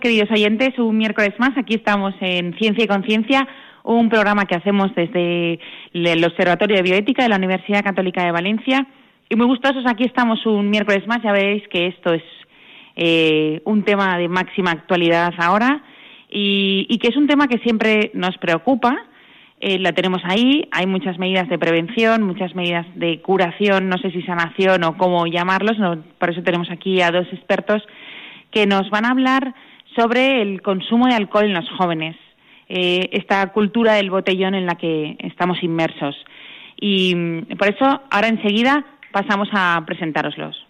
[0.00, 0.78] Queridos oyentes.
[0.78, 3.46] Un miércoles más, aquí estamos en Ciencia y Conciencia,
[3.82, 5.58] un programa que hacemos desde
[5.92, 8.86] el Observatorio de Bioética de la Universidad Católica de Valencia.
[9.28, 11.22] Y muy gustosos, aquí estamos un miércoles más.
[11.22, 12.22] Ya veréis que esto es
[12.96, 15.82] eh, un tema de máxima actualidad ahora
[16.30, 18.96] y, y, que es un tema que siempre nos preocupa.
[19.60, 24.10] Eh, la tenemos ahí, hay muchas medidas de prevención, muchas medidas de curación, no sé
[24.10, 27.82] si sanación o cómo llamarlos, no, por eso tenemos aquí a dos expertos
[28.50, 29.54] que nos van a hablar
[29.96, 32.16] sobre el consumo de alcohol en los jóvenes,
[32.68, 36.16] eh, esta cultura del botellón en la que estamos inmersos.
[36.80, 40.63] Y mm, por eso ahora enseguida pasamos a presentároslos.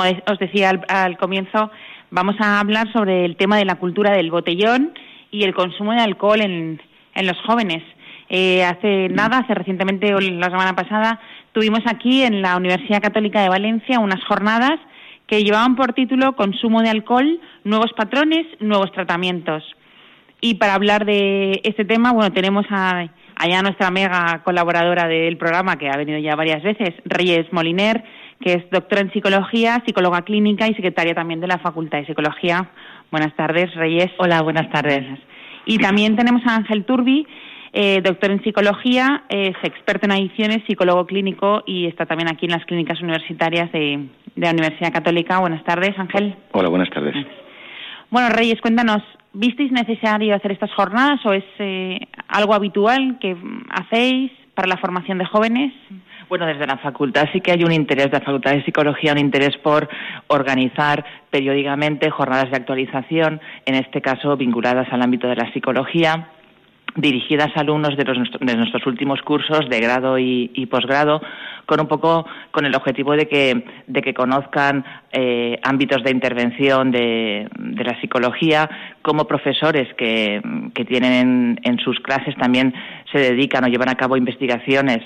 [0.00, 1.70] Como os decía al, al, comienzo,
[2.10, 4.92] vamos a hablar sobre el tema de la cultura del botellón
[5.30, 6.80] y el consumo de alcohol en,
[7.14, 7.82] en los jóvenes.
[8.30, 11.20] Eh, hace nada, hace recientemente, la semana pasada,
[11.52, 14.78] tuvimos aquí en la Universidad Católica de Valencia unas jornadas
[15.26, 19.62] que llevaban por título Consumo de alcohol, nuevos patrones, nuevos tratamientos.
[20.40, 23.06] Y para hablar de este tema, bueno, tenemos a,
[23.36, 28.02] allá nuestra mega colaboradora del programa, que ha venido ya varias veces, Reyes Moliner,
[28.40, 32.70] que es doctora en psicología, psicóloga clínica y secretaria también de la Facultad de Psicología.
[33.10, 34.10] Buenas tardes, Reyes.
[34.18, 35.04] Hola, buenas tardes.
[35.66, 37.26] Y también tenemos a Ángel Turbi,
[37.72, 42.52] eh, doctor en psicología, es experto en adicciones, psicólogo clínico y está también aquí en
[42.52, 45.38] las clínicas universitarias de, de la Universidad Católica.
[45.38, 46.34] Buenas tardes, Ángel.
[46.52, 47.14] Hola, buenas tardes.
[48.10, 49.02] Bueno, Reyes, cuéntanos,
[49.34, 53.36] ¿visteis necesario hacer estas jornadas o es eh, algo habitual que
[53.70, 55.72] hacéis para la formación de jóvenes?
[56.30, 59.18] Bueno, desde la facultad sí que hay un interés de la Facultad de Psicología, un
[59.18, 59.88] interés por
[60.28, 66.28] organizar periódicamente jornadas de actualización, en este caso vinculadas al ámbito de la psicología
[66.96, 71.22] dirigidas a alumnos de, los, de, nuestros últimos cursos de grado y, y, posgrado,
[71.66, 76.90] con un poco con el objetivo de que, de que conozcan eh, ámbitos de intervención
[76.90, 78.68] de, de, la psicología,
[79.02, 80.42] como profesores que,
[80.74, 82.74] que tienen en, en, sus clases también
[83.12, 84.98] se dedican o llevan a cabo investigaciones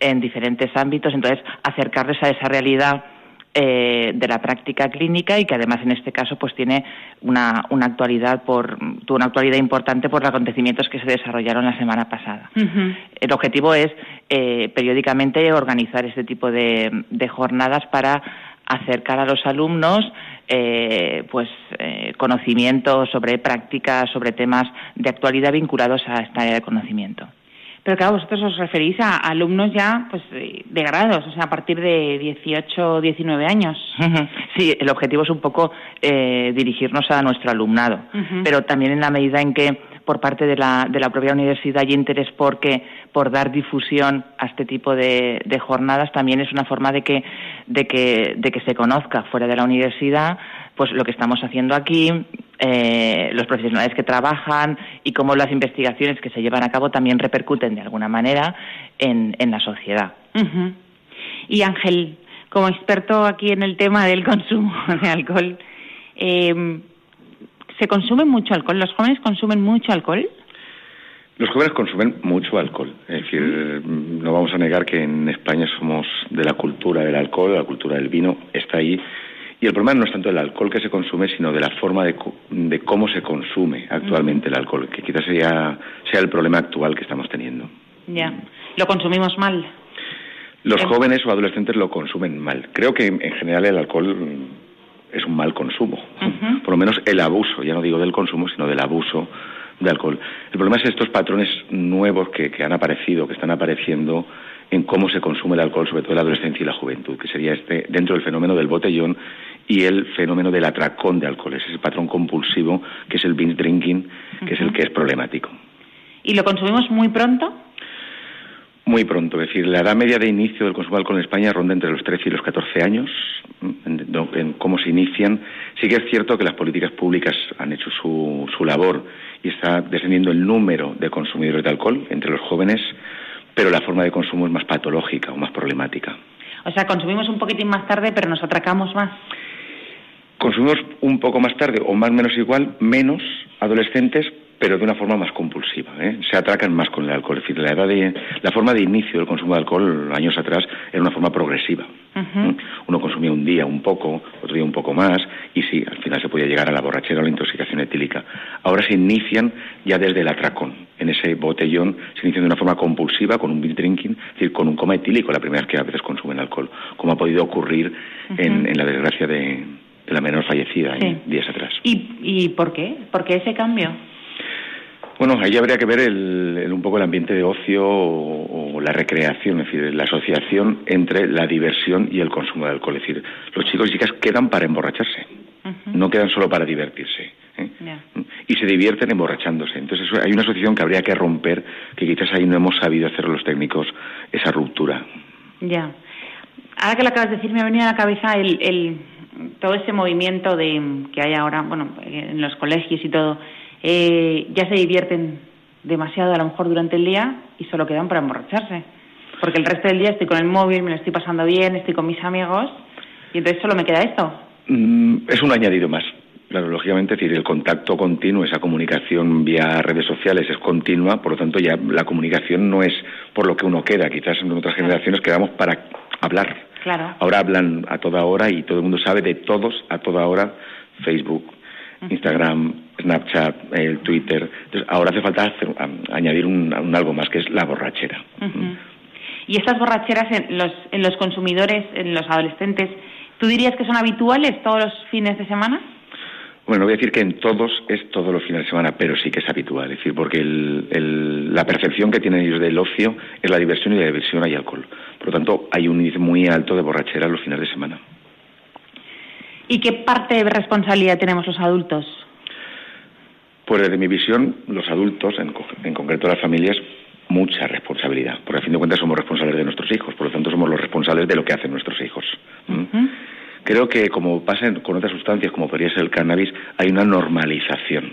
[0.00, 3.04] en diferentes ámbitos, entonces acercarles a esa realidad
[3.54, 6.84] eh, de la práctica clínica y que además en este caso pues tiene
[7.20, 11.76] una, una actualidad por tuvo una actualidad importante por los acontecimientos que se desarrollaron la
[11.76, 12.50] semana pasada.
[12.56, 12.96] Uh -huh.
[13.20, 13.90] El objetivo es
[14.30, 18.22] eh, periódicamente organizar este tipo de, de, jornadas para
[18.66, 20.00] acercar a los alumnos
[20.48, 21.48] eh, pues
[21.78, 24.64] eh, conocimiento sobre prácticas, sobre temas
[24.94, 27.28] de actualidad vinculados a esta área de conocimiento.
[27.84, 31.80] Pero claro, vosotros os referís a alumnos ya pues de grados, o sea, a partir
[31.80, 33.76] de 18 o 19 años.
[34.56, 38.42] Sí, el objetivo es un poco eh, dirigirnos a nuestro alumnado, uh -huh.
[38.44, 41.82] pero también en la medida en que por parte de la, de la propia universidad
[41.82, 42.82] hay interés porque,
[43.12, 47.22] por dar difusión a este tipo de, de jornadas, también es una forma de que,
[47.66, 50.38] de, que, de que se conozca fuera de la universidad
[50.76, 52.10] pues lo que estamos haciendo aquí,
[52.58, 57.18] eh, los profesionales que trabajan y cómo las investigaciones que se llevan a cabo también
[57.18, 58.54] repercuten de alguna manera
[58.98, 60.14] en, en la sociedad.
[60.34, 60.72] Uh -huh.
[61.48, 62.16] Y Ángel,
[62.48, 64.72] como experto aquí en el tema del consumo
[65.02, 65.58] de alcohol,
[66.16, 66.80] eh,
[67.78, 68.78] ¿se consume mucho alcohol?
[68.78, 70.28] ¿Los jóvenes consumen mucho alcohol?
[71.38, 72.94] Los jóvenes consumen mucho alcohol.
[73.08, 73.40] Es decir,
[73.84, 77.64] no vamos a negar que en España somos de la cultura del alcohol, de la
[77.64, 79.00] cultura del vino, está ahí
[79.62, 82.04] y el problema no es tanto el alcohol que se consume, sino de la forma
[82.04, 82.16] de,
[82.50, 85.78] de cómo se consume actualmente el alcohol, que quizás sea,
[86.10, 87.70] sea el problema actual que estamos teniendo.
[88.08, 88.32] Ya.
[88.76, 89.64] ¿Lo consumimos mal?
[90.64, 92.70] Los jóvenes o adolescentes lo consumen mal.
[92.72, 94.16] Creo que en general el alcohol
[95.12, 95.96] es un mal consumo.
[96.20, 96.62] Uh -huh.
[96.62, 99.28] Por lo menos el abuso, ya no digo del consumo, sino del abuso
[99.78, 100.18] de alcohol.
[100.50, 104.26] El problema es estos patrones nuevos que, que han aparecido, que están apareciendo
[104.72, 107.28] en cómo se consume el alcohol, sobre todo en la adolescencia y la juventud, que
[107.28, 109.16] sería este dentro del fenómeno del botellón
[109.68, 114.08] y el fenómeno del atracón de alcohol, ese patrón compulsivo que es el binge drinking,
[114.46, 115.50] que es el que es problemático.
[116.24, 117.52] ¿Y lo consumimos muy pronto?
[118.84, 121.52] Muy pronto, es decir, la edad media de inicio del consumo de alcohol en España
[121.52, 123.08] ronda entre los 13 y los 14 años,
[123.60, 125.40] en, cómo se inician.
[125.80, 129.04] Sí que es cierto que las políticas públicas han hecho su, su labor
[129.42, 132.80] y está descendiendo el número de consumidores de alcohol entre los jóvenes,
[133.54, 136.16] pero la forma de consumo es más patológica o más problemática.
[136.64, 139.10] O sea, consumimos un poquitín más tarde, pero nos atracamos más.
[140.42, 143.22] Consumimos un poco más tarde o más o menos igual, menos
[143.60, 144.26] adolescentes,
[144.58, 145.92] pero de una forma más compulsiva.
[146.00, 146.18] ¿eh?
[146.28, 147.38] Se atracan más con el alcohol.
[147.38, 148.12] Es decir, la, edad de,
[148.42, 151.86] la forma de inicio del consumo de alcohol años atrás era una forma progresiva.
[152.88, 155.18] Uno consumía un día un poco, otro día un poco más,
[155.54, 158.24] y sí, al final se podía llegar a la borrachera o la intoxicación etílica.
[158.64, 159.52] Ahora se inician
[159.84, 160.74] ya desde el atracón.
[160.98, 164.52] En ese botellón se inician de una forma compulsiva, con un beer drinking, es decir,
[164.52, 167.44] con un coma etílico la primera vez que a veces consumen alcohol, como ha podido
[167.44, 167.92] ocurrir
[168.36, 169.64] en, la desgracia de,
[170.12, 171.72] la menor fallecida días atrás.
[171.82, 172.96] ¿Y, ¿Y por qué?
[173.10, 173.90] ¿Por qué ese cambio?
[175.18, 179.60] Bueno, ahí habría que ver el, un poco el ambiente de ocio o, la recreación,
[179.60, 182.96] es decir, la asociación entre la diversión y el consumo de alcohol.
[182.96, 183.22] Es decir,
[183.54, 185.24] los chicos y chicas quedan para emborracharse,
[185.94, 187.30] no quedan solo para divertirse.
[187.56, 187.68] ¿eh?
[188.48, 189.78] Y se divierten emborrachándose.
[189.78, 191.62] Entonces hay una asociación que habría que romper,
[191.94, 193.86] que quizás ahí no hemos sabido hacer los técnicos
[194.32, 195.06] esa ruptura.
[195.60, 195.92] Ya.
[196.78, 198.96] Ahora que lo acabas de decir, me ha venido a la cabeza el, el,
[199.62, 203.38] todo ese movimiento de, que hay ahora, bueno, en los colegios y todo
[203.82, 205.38] eh, ya se divierten
[205.84, 208.82] demasiado a lo mejor durante el día y solo quedan para emborracharse.
[209.40, 211.94] Porque el resto del día estoy con el móvil, me lo estoy pasando bien, estoy
[211.94, 212.70] con mis amigos
[213.32, 214.32] y entonces solo me queda esto.
[214.66, 216.04] Mm, es un añadido más.
[216.48, 221.38] Claro, lógicamente, decir, el contacto continuo, esa comunicación vía redes sociales es continua, por lo
[221.38, 222.92] tanto ya la comunicación no es
[223.32, 224.10] por lo que uno queda.
[224.10, 225.86] Quizás en otras generaciones quedamos para
[226.20, 226.71] hablar.
[226.82, 227.14] Claro.
[227.20, 230.54] Ahora hablan a toda hora y todo el mundo sabe de todos a toda hora
[231.04, 231.44] Facebook,
[232.08, 234.50] Instagram, Snapchat, el Twitter.
[234.64, 235.52] Entonces, ahora hace falta
[236.12, 238.22] añadir un, algo más, que es la borrachera.
[239.46, 242.90] ¿Y estas borracheras en los, en los consumidores, en los adolescentes,
[243.38, 245.80] tú dirías que son habituales todos los fines de semana?
[246.66, 249.16] Bueno, no voy a decir que en todos es todos los fines de semana, pero
[249.16, 249.90] sí que es habitual.
[249.90, 254.06] Es decir, porque la percepción que tienen ellos del ocio es la diversión y la
[254.06, 254.86] diversión hay alcohol.
[255.18, 258.00] Por lo tanto, hay un índice muy alto de borrachera los fines de semana.
[259.68, 262.06] ¿Y qué parte de responsabilidad tenemos los adultos?
[263.64, 266.76] Pues desde mi visión, los adultos, en, concreto las familias,
[267.28, 270.50] mucha responsabilidad, porque a fin de cuentas somos responsables de nuestros hijos, por lo tanto
[270.50, 272.24] somos los responsables de lo que hacen nuestros hijos.
[273.64, 278.12] Creo que como pasa con otras sustancias, como podría ser el cannabis, hay una normalización.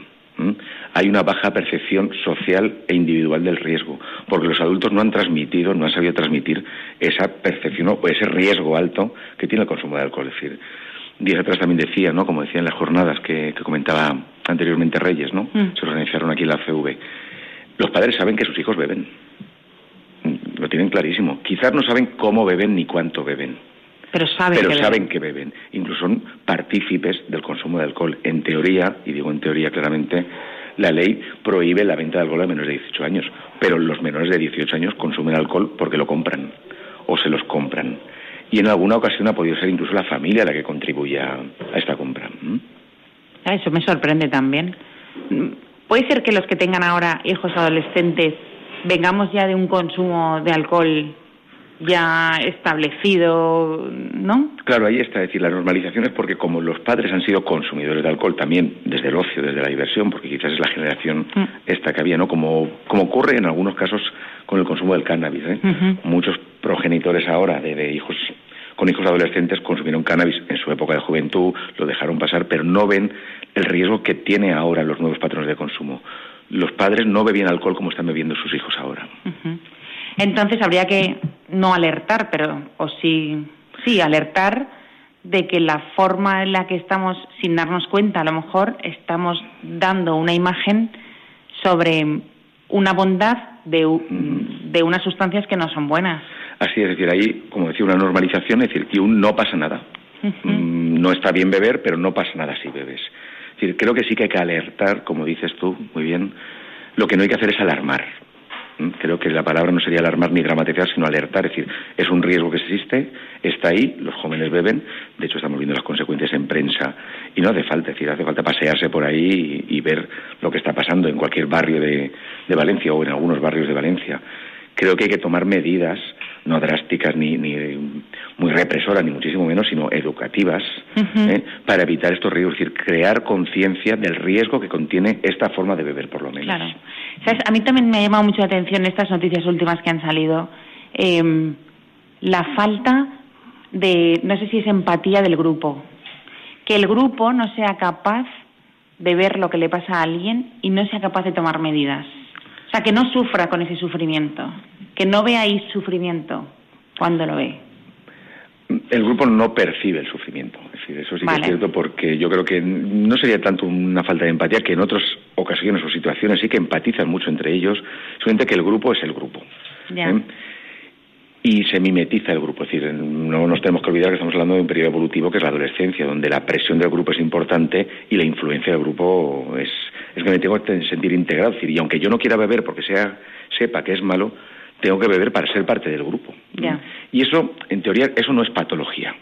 [0.93, 5.73] Hay una baja percepción social e individual del riesgo, porque los adultos no han transmitido,
[5.73, 6.63] no han sabido transmitir
[6.99, 10.27] esa percepción o ese riesgo alto que tiene el consumo de alcohol.
[10.27, 10.59] Es decir,
[11.19, 12.25] días atrás también decía, ¿no?
[12.25, 14.15] Como decía en las jornadas que, comentaba
[14.47, 15.49] anteriormente Reyes, ¿no?
[15.53, 15.75] Mm.
[15.77, 16.97] Se organizaron aquí en la CV.
[17.77, 19.07] Los padres saben que sus hijos beben.
[20.57, 21.41] Lo tienen clarísimo.
[21.43, 23.68] Quizás no saben cómo beben ni cuánto beben.
[24.11, 25.09] Pero saben, pero que, saben beben.
[25.09, 25.53] que beben.
[25.73, 28.17] Incluso son partícipes del consumo de alcohol.
[28.23, 30.25] En teoría, y digo en teoría claramente,
[30.77, 33.25] la ley prohíbe la venta de alcohol a menores de 18 años.
[33.59, 36.51] Pero los menores de 18 años consumen alcohol porque lo compran
[37.05, 37.97] o se los compran
[38.51, 41.39] y en alguna ocasión ha podido ser incluso la familia la que contribuye a,
[41.75, 42.29] esta compra.
[43.45, 44.75] Ah, eso me sorprende también.
[45.87, 48.33] ¿Puede ser que los que tengan ahora hijos adolescentes
[48.85, 51.15] vengamos ya de un consumo de alcohol
[51.79, 54.51] ya establecido, ¿no?
[54.65, 55.21] Claro, ahí está.
[55.21, 58.79] Es decir, la normalización es porque como los padres han sido consumidores de alcohol también
[58.85, 61.43] desde el ocio, desde la diversión, porque quizás es la generación mm.
[61.65, 62.27] esta que había, ¿no?
[62.27, 64.01] Como, como ocurre en algunos casos
[64.45, 65.43] con el consumo del cannabis.
[65.45, 65.59] ¿eh?
[66.03, 68.15] Muchos progenitores ahora de, hijos
[68.75, 72.87] con hijos adolescentes consumieron cannabis en su época de juventud, lo dejaron pasar, pero no
[72.87, 73.11] ven
[73.53, 76.01] el riesgo que tiene ahora los nuevos patrones de consumo.
[76.49, 79.07] Los padres no bebían alcohol como están bebiendo sus hijos ahora.
[80.19, 83.47] Entonces habría que no alertar, pero o sí,
[83.85, 84.67] sí alertar
[85.23, 89.41] de que la forma en la que estamos, sin darnos cuenta, a lo mejor estamos
[89.63, 90.91] dando una imagen
[91.63, 92.21] sobre
[92.69, 93.85] una bondad de,
[94.71, 96.21] de unas sustancias que no son buenas.
[96.59, 99.81] Así es, decir, ahí, como decía, una normalización, es decir, que un no pasa nada.
[100.21, 103.01] Mm, no está bien beber, pero no pasa nada si bebes.
[103.55, 106.33] Es decir, creo que sí que hay que alertar, como dices tú, muy bien.
[106.95, 108.05] Lo que no hay que hacer es alarmar.
[108.99, 111.45] Creo que la palabra no sería alarmar ni dramatizar, sino alertar.
[111.45, 111.67] Es decir,
[111.97, 113.09] es un riesgo que existe,
[113.43, 114.83] está ahí, los jóvenes beben.
[115.17, 116.95] De hecho, estamos viendo las consecuencias en prensa
[117.35, 120.07] y no hace falta, es decir, hace falta pasearse por ahí y, ver
[120.41, 122.11] lo que está pasando en cualquier barrio de,
[122.47, 124.21] de Valencia o en algunos barrios de Valencia
[124.75, 125.99] creo que hay que tomar medidas
[126.45, 128.03] no drásticas ni, ni
[128.39, 130.63] muy represoras, ni muchísimo menos, sino educativas,
[130.95, 131.43] ¿eh?
[131.65, 135.83] para evitar estos riesgos, es decir, crear conciencia del riesgo que contiene esta forma de
[135.83, 136.45] beber, por lo menos.
[136.45, 136.65] Claro.
[137.45, 140.49] A mí también me ha llamado mucho la atención estas noticias últimas que han salido,
[140.93, 141.55] em,
[142.21, 143.07] la falta
[143.71, 145.83] de, no sé si es empatía del grupo,
[146.65, 148.25] que el grupo no sea capaz
[148.99, 152.05] de ver lo que le pasa a alguien y no sea capaz de tomar medidas.
[152.67, 154.49] O sea, que no sufra con ese sufrimiento,
[154.95, 156.45] que no vea ahí sufrimiento
[156.97, 157.68] cuando lo ve.
[158.69, 162.29] El grupo no percibe el sufrimiento, es decir, eso sí que es cierto porque yo
[162.29, 165.01] creo que no sería tanto una falta de empatía que en otras
[165.35, 167.81] ocasiones o situaciones sí que empatizan mucho entre ellos,
[168.19, 169.41] solamente que el grupo es el grupo.
[169.95, 170.21] ¿eh?
[171.41, 172.63] y se mimetiza el grupo.
[172.63, 175.37] Es decir, no nos tenemos que olvidar que estamos hablando de un periodo evolutivo que
[175.37, 179.55] es la adolescencia, donde la presión del grupo es importante y la influencia del grupo
[179.57, 179.69] es,
[180.15, 181.51] es que me tengo que sentir integrado.
[181.51, 183.19] Es decir, y aunque yo no quiera beber porque sea,
[183.57, 184.33] sepa que es malo,
[184.81, 186.33] tengo que beber para ser parte del grupo.
[187.11, 189.15] Y eso, en teoría, eso no es patología.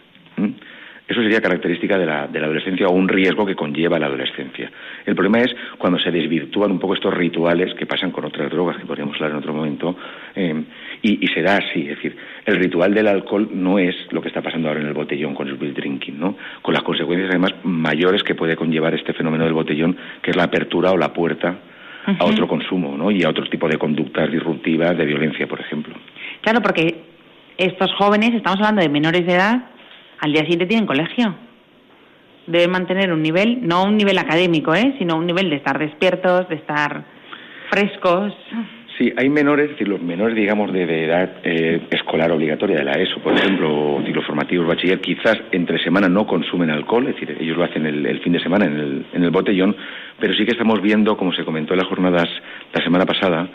[1.07, 4.69] Eso sería característica de la, de la, adolescencia o un riesgo que conlleva la adolescencia.
[5.05, 8.75] El problema es cuando se desvirtúan un poco estos rituales que pasan con otras drogas,
[8.75, 9.95] que podríamos hablar en otro momento,
[10.35, 10.63] eh,
[11.01, 11.83] y, y, se da así.
[11.83, 14.93] Es decir, el ritual del alcohol no es lo que está pasando ahora en el
[14.93, 16.35] botellón con el bill drinking, ¿no?
[16.61, 20.43] con las consecuencias además mayores que puede conllevar este fenómeno del botellón, que es la
[20.43, 21.57] apertura o la puerta
[22.07, 23.11] a otro consumo ¿no?
[23.11, 25.93] y a otro tipo de conductas disruptivas de violencia, por ejemplo.
[26.41, 27.03] Claro, porque
[27.57, 29.65] estos jóvenes, estamos hablando de menores de edad,
[30.19, 31.35] al día siguiente tienen colegio.
[32.45, 34.95] Deben mantener un nivel, no un nivel académico, ¿eh?
[34.97, 37.03] sino un nivel de estar despiertos, de estar
[37.69, 38.33] frescos.
[38.97, 42.93] Sí, hay menores, es decir, los menores, digamos, de, edad eh, escolar obligatoria, de la
[42.93, 47.37] ESO, por ejemplo, o ciclos formativos, bachiller, quizás entre semana no consumen alcohol, es decir,
[47.39, 49.75] ellos lo hacen el, fin de semana en el, en el botellón,
[50.19, 52.27] pero sí que estamos viendo, como se comentó en las jornadas
[52.73, 53.47] la semana pasada,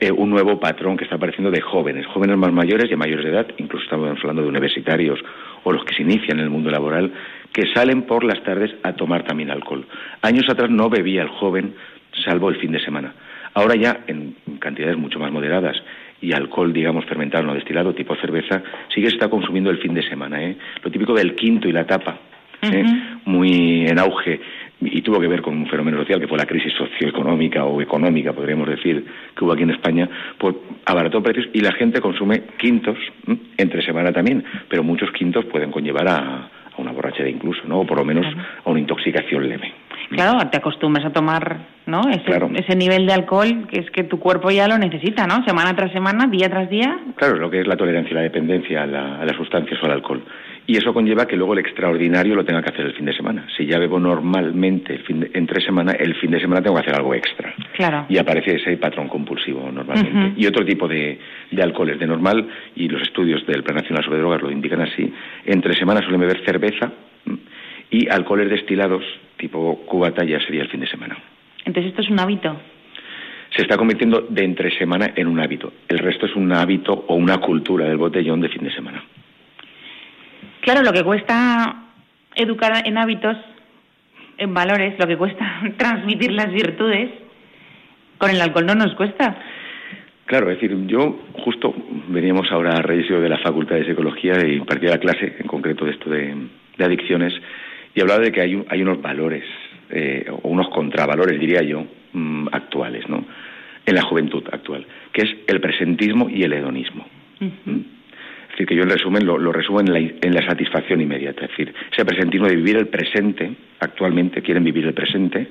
[0.00, 3.30] eh, un nuevo patrón que está apareciendo de jóvenes, jóvenes más mayores y mayores de
[3.30, 5.20] edad, incluso estamos hablando de universitarios
[5.62, 7.12] o los que se inician en el mundo laboral,
[7.52, 9.86] que salen por las tardes a tomar también alcohol.
[10.20, 11.76] Años atrás no bebía el joven,
[12.24, 13.14] salvo el fin de semana.
[13.54, 15.76] Ahora ya en cantidades mucho más moderadas
[16.20, 19.94] y alcohol, digamos, fermentado no destilado, tipo cerveza, sí que se está consumiendo el fin
[19.94, 20.42] de semana.
[20.42, 20.56] ¿eh?
[20.82, 22.18] Lo típico del quinto y la tapa,
[22.62, 22.84] ¿eh?
[23.24, 24.40] muy en auge
[24.80, 28.32] y tuvo que ver con un fenómeno social que fue la crisis socioeconómica o económica,
[28.32, 29.04] podríamos decir,
[29.36, 30.08] que hubo aquí en España,
[30.38, 32.98] pues abarató precios y la gente consume quintos
[33.56, 37.80] entre semana también, pero muchos quintos pueden conllevar a, una borrachera incluso, ¿no?
[37.80, 38.26] O por lo menos
[38.64, 39.72] a una intoxicación leve.
[40.10, 42.02] Claro, te acostumbras a tomar, ¿no?
[42.08, 45.44] Ese, ese nivel de alcohol que es que tu cuerpo ya lo necesita, ¿no?
[45.44, 46.98] Semana tras semana, día tras día.
[47.16, 49.92] Claro, lo que es la tolerancia y la dependencia a, a las sustancias o al
[49.92, 50.22] alcohol.
[50.66, 53.46] Y eso conlleva que luego el extraordinario lo tenga que hacer el fin de semana.
[53.54, 56.94] Si ya bebo normalmente el fin entre semana, el fin de semana tengo que hacer
[56.94, 57.52] algo extra.
[57.74, 58.06] Claro.
[58.08, 60.40] Y aparece ese patrón compulsivo normalmente.
[60.40, 61.18] Y otro tipo de,
[61.50, 61.98] de, alcoholes.
[61.98, 65.12] De normal, y los estudios del Plan Nacional sobre Drogas lo indican así,
[65.44, 66.92] entre semana suelen beber cerveza
[67.90, 69.04] y alcoholes destilados
[69.48, 71.16] tipo cubata ya sería el fin de semana.
[71.64, 72.56] Entonces esto es un hábito
[73.56, 75.72] se está convirtiendo de entre semana en un hábito.
[75.88, 79.04] El resto es un hábito o una cultura del botellón de fin de semana.
[80.60, 81.84] Claro, lo que cuesta
[82.34, 83.36] educar en hábitos,
[84.38, 87.10] en valores, lo que cuesta transmitir las virtudes,
[88.18, 89.36] con el alcohol no nos cuesta.
[90.26, 91.74] Claro, es decir, yo justo
[92.08, 95.84] veníamos ahora a registro de la Facultad de Psicología y impartía la clase en concreto
[95.84, 96.34] de esto de,
[96.78, 97.34] adicciones
[97.94, 99.44] y hablaba de que hay, hay unos valores
[99.90, 103.24] eh, o unos contravalores, diría yo, mm, actuales, ¿no?
[103.86, 107.06] En la juventud actual, que es el presentismo y el hedonismo.
[107.40, 111.44] Es decir, que yo en resumen lo, resumo en la, satisfacción inmediata.
[111.44, 115.48] Es decir, ese presentismo de vivir el presente, actualmente quieren vivir el presente,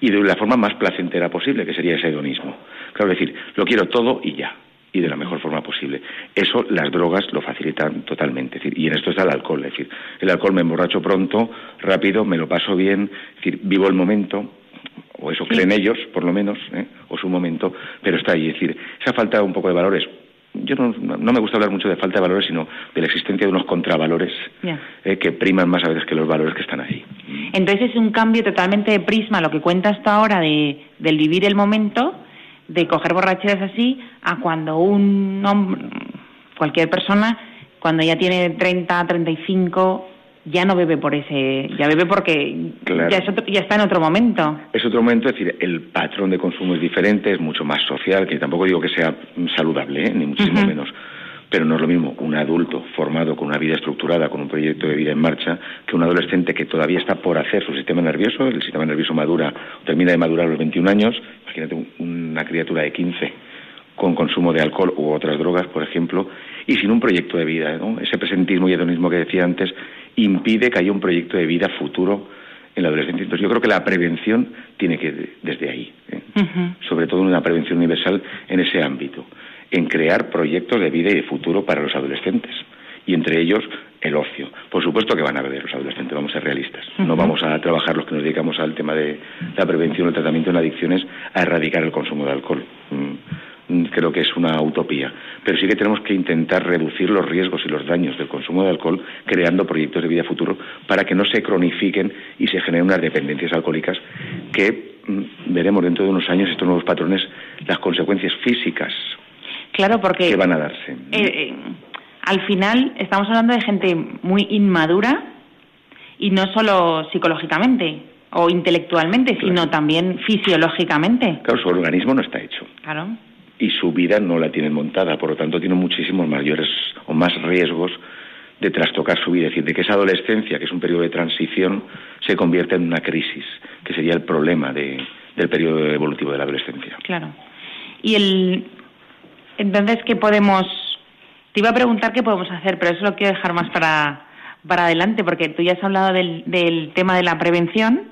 [0.00, 2.56] y de la forma más placentera posible, que sería ese hedonismo.
[2.94, 4.56] Claro, es decir, lo quiero todo y ya,
[4.92, 6.02] y de la mejor forma posible.
[6.34, 8.58] Eso las drogas lo facilitan totalmente.
[8.58, 9.64] Es decir, y en esto está el alcohol.
[9.64, 9.88] Es decir,
[10.20, 14.50] el alcohol me emborracho pronto, rápido, me lo paso bien, es decir, vivo el momento,
[15.18, 16.86] o eso creen ellos, por lo menos, ¿eh?
[17.08, 18.48] o su momento, pero está ahí.
[18.48, 20.08] Es decir, esa falta un poco de valores
[20.52, 23.46] yo no, no, me gusta hablar mucho de falta de valores, sino de la existencia
[23.46, 24.32] de unos contravalores
[25.04, 27.04] eh, que priman más a veces que los valores que están ahí.
[27.52, 31.44] Entonces es un cambio totalmente de prisma lo que cuenta hasta ahora de, del vivir
[31.44, 32.14] el momento,
[32.72, 35.82] de coger borracheras así, a cuando un hombre,
[36.56, 37.36] cualquier persona,
[37.80, 40.08] cuando ya tiene 30, 35,
[40.44, 43.08] ya no bebe por ese, ya bebe porque ya,
[43.46, 44.58] ya está en otro momento.
[44.72, 48.26] Es otro momento, es decir, el patrón de consumo es diferente, es mucho más social,
[48.26, 49.14] que tampoco digo que sea
[49.56, 50.12] saludable, ¿eh?
[50.14, 50.88] ni muchísimo menos,
[51.50, 54.86] pero no es lo mismo un adulto formado con una vida estructurada, con un proyecto
[54.86, 58.46] de vida en marcha, que un adolescente que todavía está por hacer su sistema nervioso,
[58.46, 59.52] el sistema nervioso madura,
[59.84, 63.32] termina de madurar a los 21 años, imagínate una criatura de 15
[63.96, 66.28] con consumo de alcohol u otras drogas, por ejemplo,
[66.66, 67.78] y sin un proyecto de vida.
[68.00, 69.74] Ese presentismo y hedonismo que decía antes
[70.16, 72.28] impide que haya un proyecto de vida futuro
[72.74, 73.24] en la adolescencia.
[73.24, 76.20] Entonces yo creo que la prevención tiene que ir desde ahí, ¿eh?
[76.88, 79.26] sobre todo una prevención universal en ese ámbito,
[79.70, 82.54] en crear proyectos de vida y de futuro para los adolescentes
[83.06, 83.64] y entre ellos
[84.00, 84.48] el ocio.
[84.70, 86.84] Por supuesto que van a beber los adolescentes, vamos a ser realistas.
[86.98, 89.18] No vamos a trabajar los que nos dedicamos al tema de
[89.56, 92.64] la prevención o el tratamiento en adicciones a erradicar el consumo de alcohol.
[92.90, 93.14] Mm.
[93.70, 95.12] Mm, creo que es una utopía.
[95.44, 98.70] Pero sí que tenemos que intentar reducir los riesgos y los daños del consumo de
[98.70, 103.00] alcohol creando proyectos de vida futuro para que no se cronifiquen y se generen unas
[103.00, 103.98] dependencias alcohólicas
[104.52, 107.22] que mm, veremos dentro de unos años estos nuevos patrones
[107.66, 108.92] las consecuencias físicas
[109.72, 110.92] claro, porque, que van a darse.
[110.92, 111.54] Eh, eh,
[112.26, 115.24] al final estamos hablando de gente muy inmadura
[116.18, 121.40] y no solo psicológicamente o intelectualmente, sino también fisiológicamente.
[121.42, 122.66] Claro, su organismo no está hecho.
[122.82, 123.08] Claro
[123.60, 126.66] y su vida no la tienen montada, por lo tanto tiene muchísimos mayores
[127.06, 127.92] o más riesgos
[128.58, 131.10] de trastocar su vida, es decir, de que esa adolescencia, que es un periodo de
[131.10, 131.84] transición,
[132.26, 133.44] se convierta en una crisis,
[133.84, 135.06] que sería el problema del
[135.48, 136.96] periodo evolutivo de la adolescencia.
[137.02, 137.28] Claro.
[138.02, 138.64] Y el
[139.60, 140.64] entonces qué podemos
[141.52, 144.26] te iba a preguntar qué podemos hacer, pero eso lo quiero dejar más para
[144.66, 148.02] para adelante, porque tú ya has hablado del, del tema de la prevención,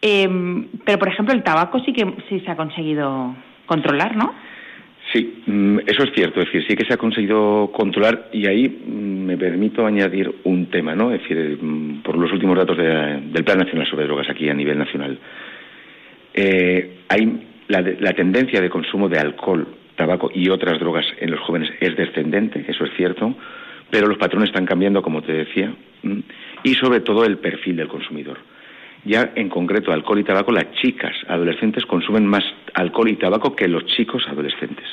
[0.00, 3.34] em, pero por ejemplo el tabaco sí que sí se ha conseguido
[3.66, 4.34] controlar, ¿no?
[5.12, 8.68] Sí, mm, eso es cierto, es decir, sí que se ha conseguido controlar y ahí
[8.68, 11.12] mm, me permito añadir un tema, ¿no?
[11.12, 14.78] Es decir, mm, por los últimos datos del Plan Nacional sobre Drogas aquí a nivel
[14.78, 15.18] nacional,
[16.34, 21.40] eh, hay la, la tendencia de consumo de alcohol, tabaco y otras drogas en los
[21.40, 23.34] jóvenes es descendente, eso es cierto,
[23.90, 25.74] pero los patrones están cambiando, como te decía,
[26.62, 28.38] y sobre todo el perfil del consumidor
[29.04, 33.68] ya en concreto alcohol y tabaco, las chicas adolescentes consumen más alcohol y tabaco que
[33.68, 34.86] los chicos adolescentes.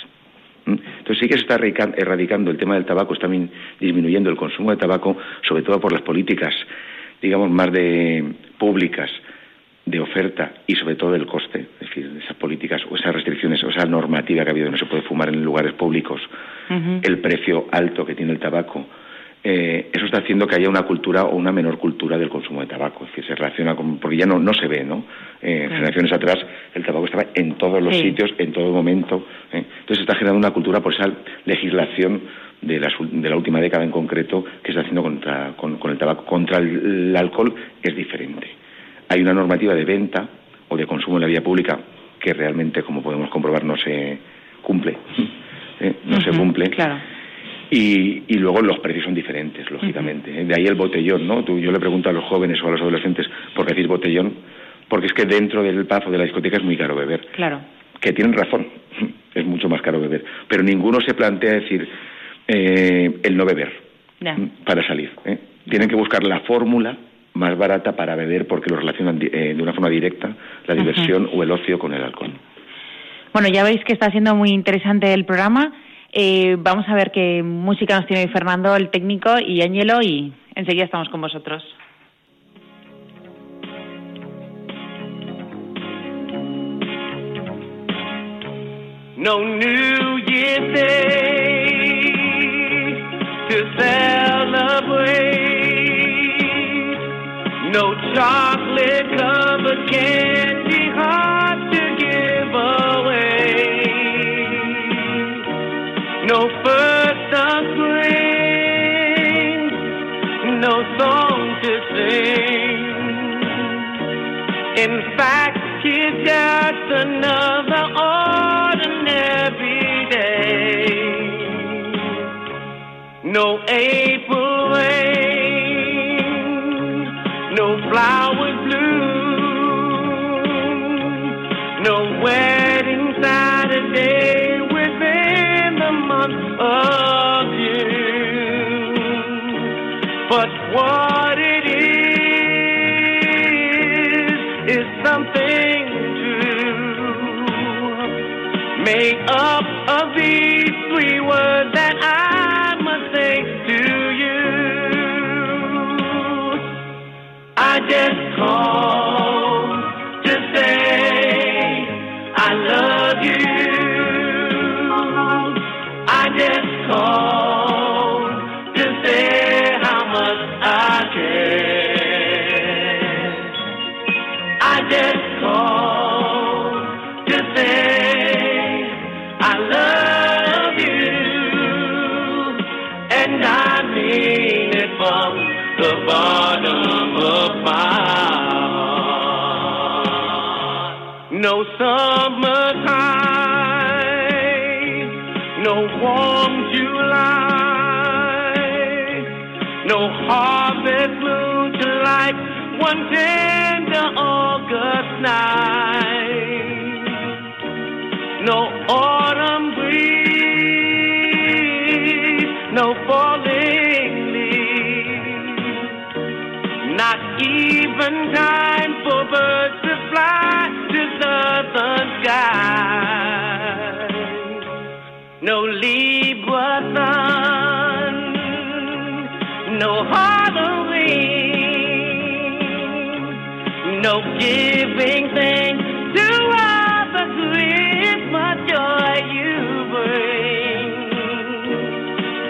[0.66, 3.28] Entonces sí que se está erradicando el tema del tabaco, está
[3.80, 6.54] disminuyendo el consumo de tabaco, sobre todo por las políticas,
[7.22, 9.10] digamos, más de públicas
[9.90, 13.70] de oferta y sobre todo del coste, es decir, esas políticas o esas restricciones o
[13.70, 16.22] esa normativa que ha habido, no se puede fumar en lugares públicos,
[16.70, 18.86] el precio alto que tiene el tabaco,
[19.42, 22.68] eh, eso está haciendo que haya una cultura o una menor cultura del consumo de
[22.68, 23.06] tabaco.
[23.06, 25.06] Es decir, se relaciona con, porque ya no, no se ve, ¿no?
[25.42, 26.38] Eh, generaciones atrás
[26.74, 29.26] el tabaco estaba en todos los sitios, en todo momento.
[29.54, 29.64] ¿eh?
[29.80, 31.10] Entonces está generando una cultura por esa
[31.46, 32.22] legislación
[32.62, 36.26] de la, de la última década en concreto que está haciendo contra, con, el tabaco.
[36.26, 38.48] Contra el, alcohol es diferente.
[39.10, 40.30] Hay una normativa de venta
[40.68, 41.80] o de consumo en la vía pública
[42.20, 44.18] que realmente, como podemos comprobar, no se
[44.62, 44.98] cumple.
[46.04, 46.70] No se cumple.
[46.72, 47.00] Claro
[47.72, 50.32] y, y, luego los precios son diferentes, lógicamente.
[50.32, 51.44] De ahí el botellón, ¿no?
[51.44, 54.34] Tú, yo le pregunto a los jóvenes o a los adolescentes, ¿por qué decir botellón?
[54.88, 57.28] Porque es que dentro del pazo de la discoteca es muy caro beber.
[57.34, 57.62] Claro.
[58.02, 58.68] Que tienen razón,
[59.36, 60.26] es mucho más caro beber.
[60.48, 61.88] Pero ninguno se plantea decir
[62.48, 63.72] eh, el no beber
[64.66, 65.12] para salir.
[65.26, 65.38] ¿eh?
[65.70, 66.98] Tienen que buscar la fórmula
[67.40, 70.36] más barata para beber porque lo relacionan eh, de una forma directa
[70.68, 72.34] la diversión o el ocio con el alcohol.
[73.34, 75.72] Bueno, ya veis que está siendo muy interesante el programa.
[76.12, 80.86] Eh, vamos a ver qué música nos tiene Fernando, el técnico, y Ángelo, y enseguida
[80.86, 81.64] estamos con vosotros.
[89.16, 91.80] No New Year's Day
[93.50, 94.29] to
[97.72, 103.40] No chocolate covered candy heart to give away.
[106.30, 109.60] no first of spring,
[110.62, 112.82] no song to sing.
[114.84, 117.84] In fact, it's just another
[118.64, 120.90] ordinary day.
[123.24, 124.29] No April
[145.04, 145.82] something
[146.22, 146.34] to
[148.84, 149.66] make up
[149.98, 153.36] of these three words that I must say
[153.68, 153.80] to
[154.22, 154.40] you.
[157.58, 158.19] I just
[191.80, 192.29] no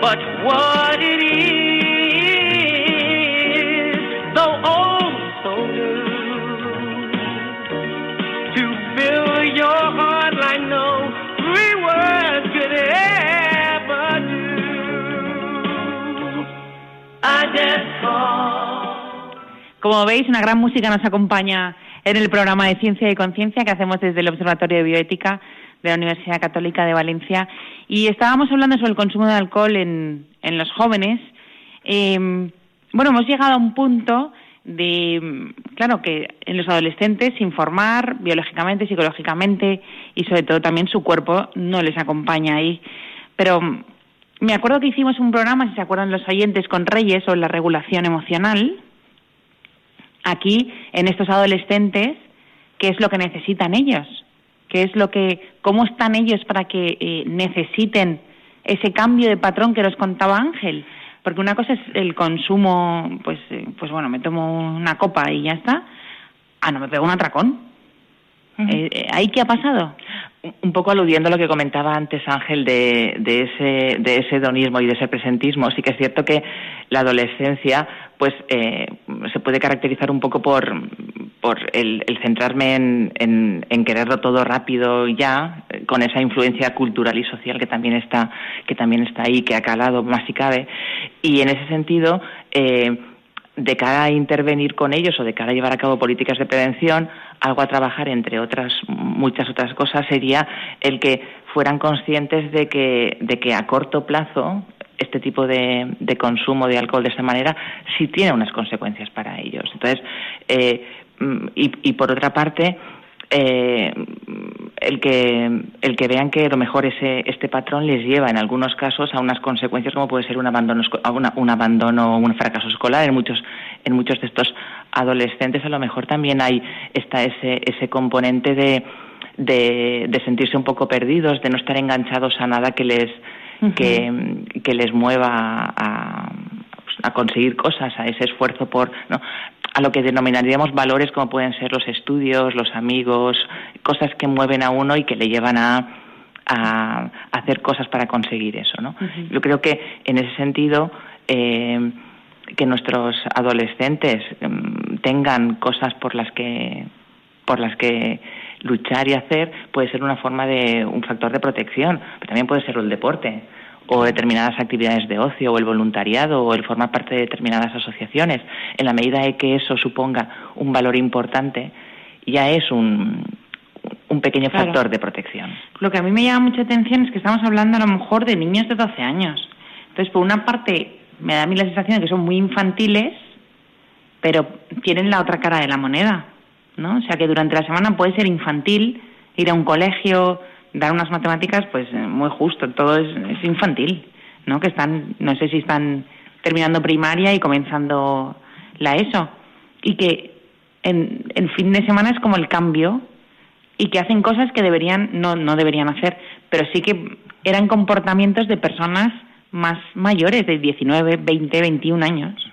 [0.01, 0.78] But what
[19.89, 23.71] Como veis, una gran música nos acompaña en el programa de Ciencia y Conciencia que
[23.71, 25.41] hacemos desde el Observatorio de Bioética
[25.81, 27.47] de la Universidad Católica de Valencia.
[27.87, 31.19] Y estábamos hablando sobre el consumo de alcohol en, en los jóvenes.
[31.85, 32.19] Eh,
[32.93, 34.31] bueno, hemos llegado a un punto
[34.63, 39.81] de, claro, que en los adolescentes informar biológicamente, psicológicamente
[40.13, 42.79] y sobre todo también su cuerpo no les acompaña ahí.
[43.35, 43.59] Pero
[44.39, 47.47] me acuerdo que hicimos un programa, si se acuerdan los oyentes, con Reyes sobre la
[47.47, 48.83] regulación emocional.
[50.23, 52.17] Aquí, en estos adolescentes,
[52.77, 54.07] ¿qué es lo que necesitan ellos?
[54.67, 58.21] ¿Qué es lo que, cómo están ellos para que eh, necesiten
[58.63, 60.85] ese cambio de patrón que nos contaba Ángel?
[61.23, 65.43] Porque una cosa es el consumo, pues, eh, pues bueno, me tomo una copa y
[65.43, 65.83] ya está.
[66.61, 67.68] Ah, no, me pego un atracón.
[68.59, 69.95] Eh, eh, ¿Ahí qué ha pasado?
[70.61, 74.79] Un poco aludiendo a lo que comentaba antes Ángel de, de, ese, de ese hedonismo
[74.81, 76.43] y de ese presentismo, sí que es cierto que
[76.89, 78.85] la adolescencia pues eh,
[79.31, 80.73] se puede caracterizar un poco por,
[81.39, 87.17] por el, el centrarme en, en, en, quererlo todo rápido ya, con esa influencia cultural
[87.17, 88.29] y social que también está,
[88.67, 90.67] que también está ahí, que ha calado más si cabe.
[91.21, 92.97] Y en ese sentido, eh,
[93.59, 96.45] de cara a intervenir con ellos o de cara a llevar a cabo políticas de
[96.45, 97.09] prevención,
[97.41, 100.47] algo a trabajar, entre otras muchas otras cosas, sería
[100.81, 101.21] el que
[101.53, 104.63] fueran conscientes de que, de que a corto plazo
[104.97, 107.55] este tipo de, de, consumo de alcohol de esta manera
[107.97, 109.63] sí tiene unas consecuencias para ellos.
[109.73, 110.01] Entonces,
[110.47, 110.85] eh,
[111.55, 112.77] y, y, por otra parte,
[113.31, 113.93] eh,
[114.81, 118.37] el que el que vean que a lo mejor ese este patrón les lleva en
[118.37, 120.81] algunos casos a unas consecuencias como puede ser un abandono
[121.13, 123.41] una, un abandono un fracaso escolar en muchos
[123.83, 124.53] en muchos de estos
[124.91, 126.63] adolescentes a lo mejor también hay
[126.93, 128.83] está ese ese componente de
[129.37, 133.09] de, de sentirse un poco perdidos de no estar enganchados a nada que les
[133.61, 133.73] uh -huh.
[133.73, 136.31] que, que les mueva a,
[137.03, 139.21] a conseguir cosas a ese esfuerzo por no
[139.73, 143.37] a lo que denominaríamos valores como pueden ser los estudios, los amigos,
[143.83, 145.87] cosas que mueven a uno y que le llevan a,
[146.45, 148.95] a hacer cosas para conseguir eso, ¿no?
[148.99, 149.29] Uh -huh.
[149.29, 150.91] Yo creo que en ese sentido
[151.27, 151.91] eh,
[152.55, 154.49] que nuestros adolescentes eh,
[155.01, 156.85] tengan cosas por las que
[157.45, 158.19] por las que
[158.61, 162.61] luchar y hacer puede ser una forma de un factor de protección, pero también puede
[162.63, 163.41] ser el deporte
[163.89, 168.39] o determinadas actividades de ocio o el voluntariado o el formar parte de determinadas asociaciones,
[168.77, 171.71] en la medida de que eso suponga un valor importante,
[172.25, 173.23] ya es un,
[174.09, 174.65] un pequeño claro.
[174.65, 175.49] factor de protección.
[175.79, 178.25] Lo que a mí me llama mucha atención es que estamos hablando a lo mejor
[178.25, 179.49] de niños de 12 años.
[179.89, 183.13] Entonces, por una parte, me da a mí la sensación de que son muy infantiles,
[184.21, 184.47] pero
[184.83, 186.25] tienen la otra cara de la moneda,
[186.77, 186.97] ¿no?
[186.97, 189.01] O sea, que durante la semana puede ser infantil,
[189.35, 190.41] ir a un colegio,
[190.73, 194.05] dar unas matemáticas, pues muy justo, todo es, es, infantil,
[194.45, 194.59] ¿no?
[194.59, 196.05] Que están, no sé si están
[196.43, 198.35] terminando primaria y comenzando
[198.77, 199.29] la ESO.
[199.81, 200.33] Y que
[200.83, 203.01] en, en fin de semana es como el cambio
[203.77, 206.17] y que hacen cosas que deberían, no, no deberían hacer,
[206.49, 209.07] pero sí que eran comportamientos de personas
[209.51, 212.48] más mayores, de 19, 20, 21 años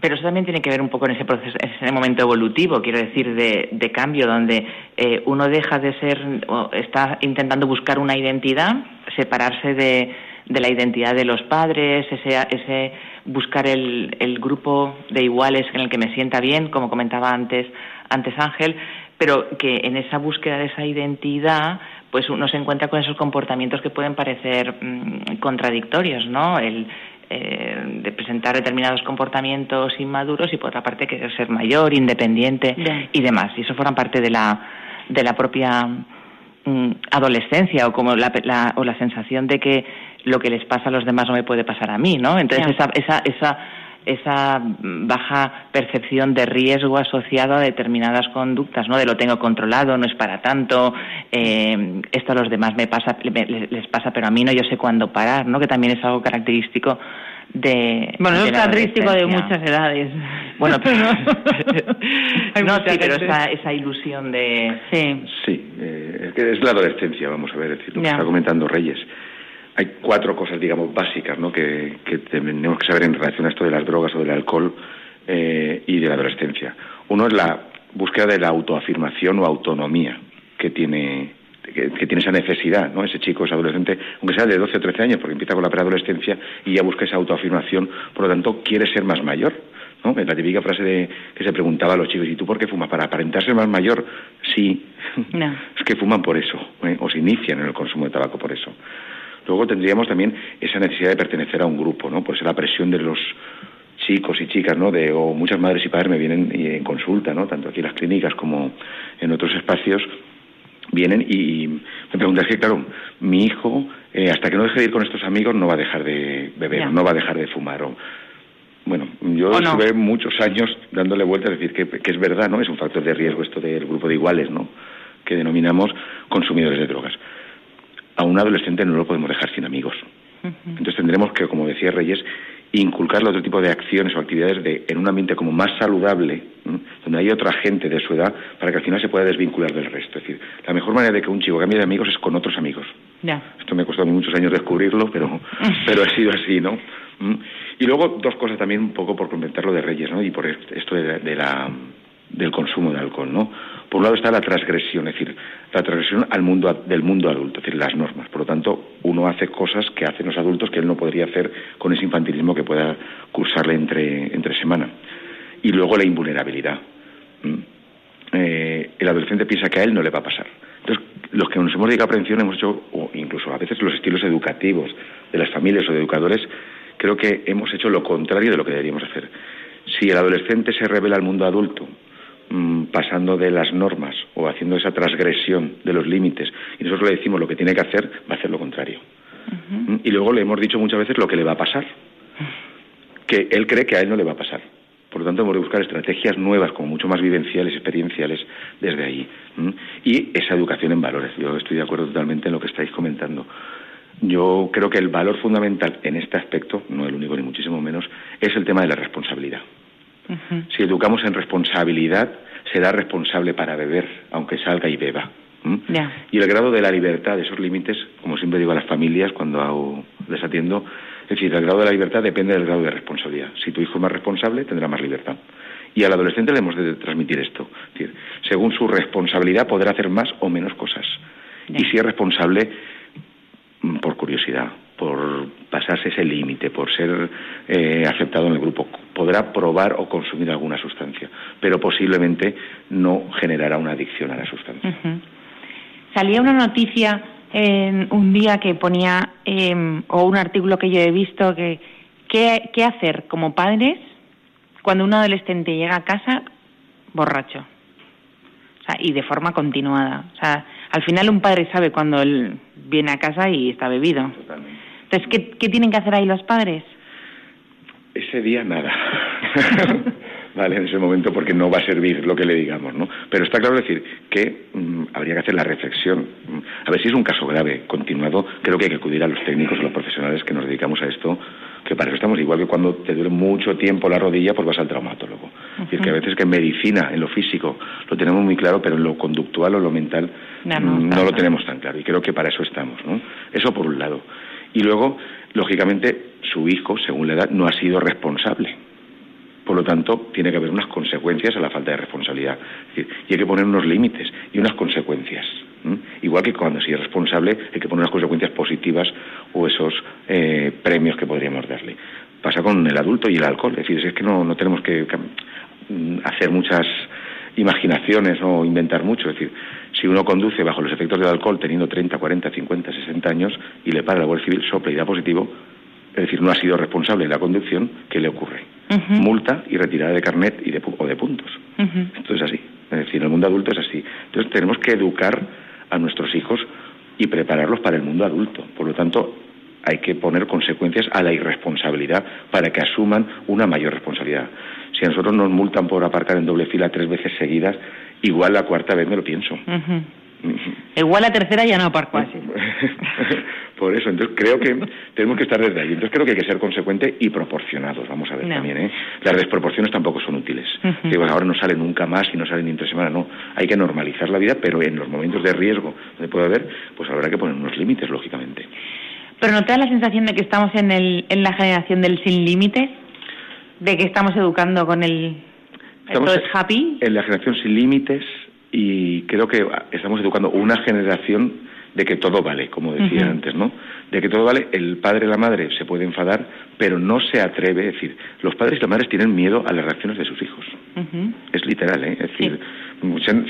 [0.00, 2.80] pero eso también tiene que ver un poco en ese proceso, en ese momento evolutivo,
[2.82, 7.98] quiero decir, de, de cambio, donde eh, uno deja de ser, o está intentando buscar
[7.98, 8.76] una identidad,
[9.16, 10.14] separarse de,
[10.46, 12.92] la identidad de los padres, ese, ese
[13.24, 17.66] buscar el, el grupo de iguales en el que me sienta bien, como comentaba antes,
[18.08, 18.76] antes Ángel,
[19.18, 21.80] pero que en esa búsqueda de esa identidad
[22.10, 26.58] pues uno se encuentra con esos comportamientos que pueden parecer mmm, contradictorios, ¿no?
[26.58, 26.86] El,
[27.30, 33.08] eh, de presentar determinados comportamientos inmaduros y por otra parte querer ser mayor, independiente Bien.
[33.12, 33.52] y demás.
[33.56, 34.60] Y eso forma parte de la
[35.08, 35.86] de la propia
[36.64, 39.84] mm, adolescencia o como la, la, o la sensación de que
[40.24, 42.38] lo que les pasa a los demás no me puede pasar a mí, ¿no?
[42.38, 43.58] Entonces esa, esa, esa
[44.08, 48.96] esa baja percepción de riesgo asociado a determinadas conductas, ¿no?
[48.96, 50.94] De lo tengo controlado, no es para tanto,
[51.30, 54.78] eh, esto a los demás me pasa, les pasa, pero a mí no, yo sé
[54.78, 55.60] cuándo parar, ¿no?
[55.60, 56.98] Que también es algo característico
[57.52, 60.10] de bueno es característico de muchas edades.
[60.58, 60.98] Bueno pero
[62.66, 65.24] no, sí pero esa, esa ilusión de sí.
[65.46, 68.68] Sí eh, es que es la adolescencia vamos a ver decir lo que está comentando
[68.68, 68.98] Reyes
[69.78, 71.52] hay cuatro cosas, digamos, básicas ¿no?
[71.52, 74.74] que, tenemos que saber en relación a esto de las drogas o del alcohol
[75.24, 76.74] eh, y de la adolescencia.
[77.06, 77.60] Uno es la
[77.94, 80.18] búsqueda de la autoafirmación o autonomía
[80.58, 83.04] que tiene que, tiene esa necesidad, ¿no?
[83.04, 85.70] Ese chico, ese adolescente, aunque sea de 12 o 13 años, porque empieza con la
[85.70, 89.52] preadolescencia y ya busca esa autoafirmación, por lo tanto, quiere ser más mayor.
[90.02, 90.12] ¿no?
[90.16, 92.88] La típica frase de, que se preguntaba a los chicos, ¿y tú por qué fumas?
[92.88, 94.04] ¿Para aparentar ser más mayor?
[94.56, 94.86] Sí,
[95.76, 96.96] es que fuman por eso, ¿eh?
[96.98, 98.72] o se inician en el consumo de tabaco por eso.
[99.48, 102.22] Luego tendríamos también esa necesidad de pertenecer a un grupo, ¿no?
[102.22, 103.18] Por eso la presión de los
[104.06, 104.90] chicos y chicas, ¿no?
[104.92, 107.46] De, o muchas madres y padres me vienen en consulta, ¿no?
[107.46, 108.72] Tanto aquí en las clínicas como
[109.18, 110.02] en otros espacios,
[110.92, 111.80] vienen y me
[112.18, 112.84] preguntan, es que claro,
[113.20, 115.78] mi hijo, eh, hasta que no deje de ir con estos amigos, no va a
[115.78, 117.82] dejar de beber, no va a dejar de fumar.
[117.82, 117.96] O,
[118.84, 122.60] bueno, yo estuve muchos años dándole vueltas a decir que, que, es verdad, ¿no?
[122.60, 124.68] Es un factor de riesgo esto del grupo de iguales, ¿no?
[125.24, 125.90] Que denominamos
[126.28, 127.14] consumidores de drogas
[128.18, 129.94] a un adolescente no lo podemos dejar sin amigos.
[130.42, 132.18] Entonces tendremos que, como decía Reyes,
[132.72, 136.42] inculcarle otro tipo de acciones o actividades de, en un ambiente como más saludable,
[137.04, 139.86] donde hay otra gente de su edad, para que al final se pueda desvincular del
[139.86, 140.18] resto.
[140.18, 142.56] Es decir, la mejor manera de que un chico cambie de amigos es con otros
[142.58, 142.86] amigos.
[143.58, 145.40] Esto me ha costado muchos años descubrirlo, pero,
[145.86, 146.76] pero ha sido así, ¿no?
[147.78, 150.22] Y luego dos cosas también un poco por comentar de Reyes, ¿no?
[150.22, 151.70] Y por esto de la
[152.30, 153.50] del consumo de alcohol, ¿no?
[153.88, 155.34] Por un lado está la transgresión, es decir,
[155.72, 158.28] la transgresión al mundo del mundo adulto, es decir, las normas.
[158.28, 161.50] Por lo tanto, uno hace cosas que hacen los adultos que él no podría hacer
[161.78, 162.94] con ese infantilismo que pueda
[163.32, 164.90] cursarle entre, entre semana.
[165.62, 166.78] Y luego la invulnerabilidad.
[168.32, 170.46] Eh, el adolescente piensa que a él no le va a pasar.
[170.80, 173.94] Entonces, los que nos hemos dedicado a prevención hemos hecho, o incluso a veces los
[173.94, 174.90] estilos educativos
[175.32, 176.46] de las familias o de educadores,
[176.98, 179.30] creo que hemos hecho lo contrario de lo que deberíamos hacer.
[179.98, 181.88] Si el adolescente se revela al mundo adulto
[182.50, 187.16] Mm, pasando de las normas o haciendo esa transgresión de los límites y nosotros le
[187.16, 189.00] decimos lo que tiene que hacer, va a hacer lo contrario.
[189.70, 191.86] Mm, y luego le hemos dicho muchas veces lo que le va a pasar,
[193.26, 194.62] que él cree que a él no le va a pasar.
[195.10, 198.40] Por lo tanto, hemos de buscar estrategias nuevas, como mucho más vivenciales, experienciales,
[198.80, 199.28] desde ahí.
[199.56, 199.70] Mm,
[200.04, 201.32] y esa educación en valores.
[201.36, 203.46] Yo estoy de acuerdo totalmente en lo que estáis comentando.
[204.22, 208.08] Yo creo que el valor fundamental en este aspecto, no el único ni muchísimo menos,
[208.40, 209.60] es el tema de la responsabilidad.
[210.76, 212.30] Si educamos en responsabilidad,
[212.72, 215.30] será responsable para beber, aunque salga y beba.
[216.30, 219.32] Y el grado de la libertad de esos límites, como siempre digo a las familias
[219.32, 220.84] cuando hago, les atiendo,
[221.22, 223.48] es decir, el grado de la libertad depende del grado de responsabilidad.
[223.62, 225.36] Si tu hijo es más responsable, tendrá más libertad.
[225.94, 227.68] Y al adolescente le hemos de transmitir esto.
[227.88, 228.14] Es decir,
[228.48, 231.04] según su responsabilidad podrá hacer más o menos cosas.
[231.68, 232.70] Y si es responsable,
[233.82, 237.30] mm, por curiosidad, por pasarse ese límite, por ser
[237.68, 238.86] eh, aceptado en el grupo.
[239.14, 241.30] Podrá probar o consumir alguna sustancia,
[241.60, 242.54] pero posiblemente
[242.90, 244.96] no generará una adicción a la sustancia.
[246.14, 251.10] Salía una noticia en un día que ponía, em, o un artículo que yo he
[251.10, 251.80] visto, que
[252.28, 253.98] qué hacer como padres
[254.82, 256.42] cuando un adolescente llega a casa
[257.12, 257.58] borracho.
[257.58, 260.24] O sea, y de forma continuada.
[260.34, 264.30] O sea, al final un padre sabe cuando él viene a casa y está bebido.
[264.30, 264.77] Totalmente.
[265.10, 266.84] Entonces, ¿qué, tienen que hacer ahí los padres?
[268.14, 268.92] Ese día nada.
[270.54, 270.76] ¿vale?
[270.76, 273.08] En ese momento porque no va a servir lo que le digamos, ¿no?
[273.30, 276.26] Pero está claro decir que mm, habría que hacer la reflexión.
[276.46, 279.28] Mm, a ver si es un caso grave, continuado, creo que hay que acudir a
[279.28, 281.38] los técnicos o los profesionales que nos dedicamos a esto,
[281.84, 284.78] que para eso estamos igual que cuando te dure mucho tiempo la rodilla, pues vas
[284.78, 285.50] al traumatólogo.
[285.78, 287.78] Es decir, que a veces que en medicina, en lo físico,
[288.10, 290.28] lo tenemos muy claro, pero en lo conductual o lo mental
[290.64, 291.98] no, mm, no lo tenemos tan claro.
[291.98, 293.20] Y creo que para eso estamos, ¿no?
[293.52, 294.20] Eso por un lado.
[294.78, 295.18] Y luego,
[295.54, 298.76] lógicamente, su hijo, según la edad, no ha sido responsable.
[299.64, 302.56] Por lo tanto, tiene que haber unas consecuencias a la falta de responsabilidad.
[302.96, 305.44] y hay que poner unos límites y unas consecuencias.
[306.22, 309.08] Igual que cuando si es responsable hay que poner unas consecuencias positivas
[309.52, 309.92] o esos
[310.28, 311.96] eh, premios que podríamos darle.
[312.40, 313.72] Pasa con el adulto y el alcohol.
[313.72, 315.08] Es decir, es que no, no tenemos que
[316.22, 316.86] hacer muchas
[317.56, 319.28] imaginaciones o inventar mucho.
[319.28, 319.50] Es decir,
[319.92, 323.92] si uno conduce bajo los efectos del alcohol teniendo 30, 40, 50, 60 años y
[323.92, 325.48] le para la Guardia Civil, sopla y da positivo,
[326.14, 328.64] es decir, no ha sido responsable de la conducción, ¿qué le ocurre?
[329.10, 331.50] Multa y retirada de carnet y de, o de puntos.
[332.16, 332.60] Esto es así.
[332.90, 334.02] Es decir, en el mundo adulto es así.
[334.26, 335.40] Entonces tenemos que educar
[335.90, 336.60] a nuestros hijos
[337.18, 338.64] y prepararlos para el mundo adulto.
[338.76, 339.34] Por lo tanto,
[339.84, 344.48] hay que poner consecuencias a la irresponsabilidad para que asuman una mayor responsabilidad.
[344.98, 347.76] Si a nosotros nos multan por aparcar en doble fila tres veces seguidas,
[348.22, 349.58] igual la cuarta vez me lo pienso.
[350.94, 352.38] Igual la tercera ya no aparco así.
[353.76, 354.76] Por eso, entonces creo que
[355.14, 355.88] tenemos que estar desde ahí.
[355.88, 358.54] Entonces creo que hay que ser consecuente y proporcionados, vamos a ver No.
[358.56, 358.76] también.
[358.78, 358.90] ¿eh?
[359.22, 360.66] Las desproporciones tampoco son útiles.
[361.04, 363.26] Digo, ahora no sale nunca más y no sale ni entre semana, no.
[363.56, 367.08] Hay que normalizar la vida, pero en los momentos de riesgo donde puede haber, pues
[367.10, 368.64] habrá que poner unos límites, lógicamente.
[369.40, 372.22] Pero ¿no te da la sensación de que estamos en, el, en la generación del
[372.24, 372.90] sin límites?
[373.80, 375.36] ¿De que estamos educando con el...
[376.08, 376.98] Estamos todo es happy?
[377.00, 378.24] en la generación sin límites
[378.72, 383.72] y creo que estamos educando una generación de que todo vale, como decía antes, ¿no?
[384.10, 387.40] De que todo vale, el padre y la madre se puede enfadar, pero no se
[387.40, 390.40] atreve, es decir, los padres y las madres tienen miedo a las reacciones de sus
[390.40, 390.64] hijos.
[391.52, 392.16] Es literal, ¿eh?
[392.20, 392.60] Es decir,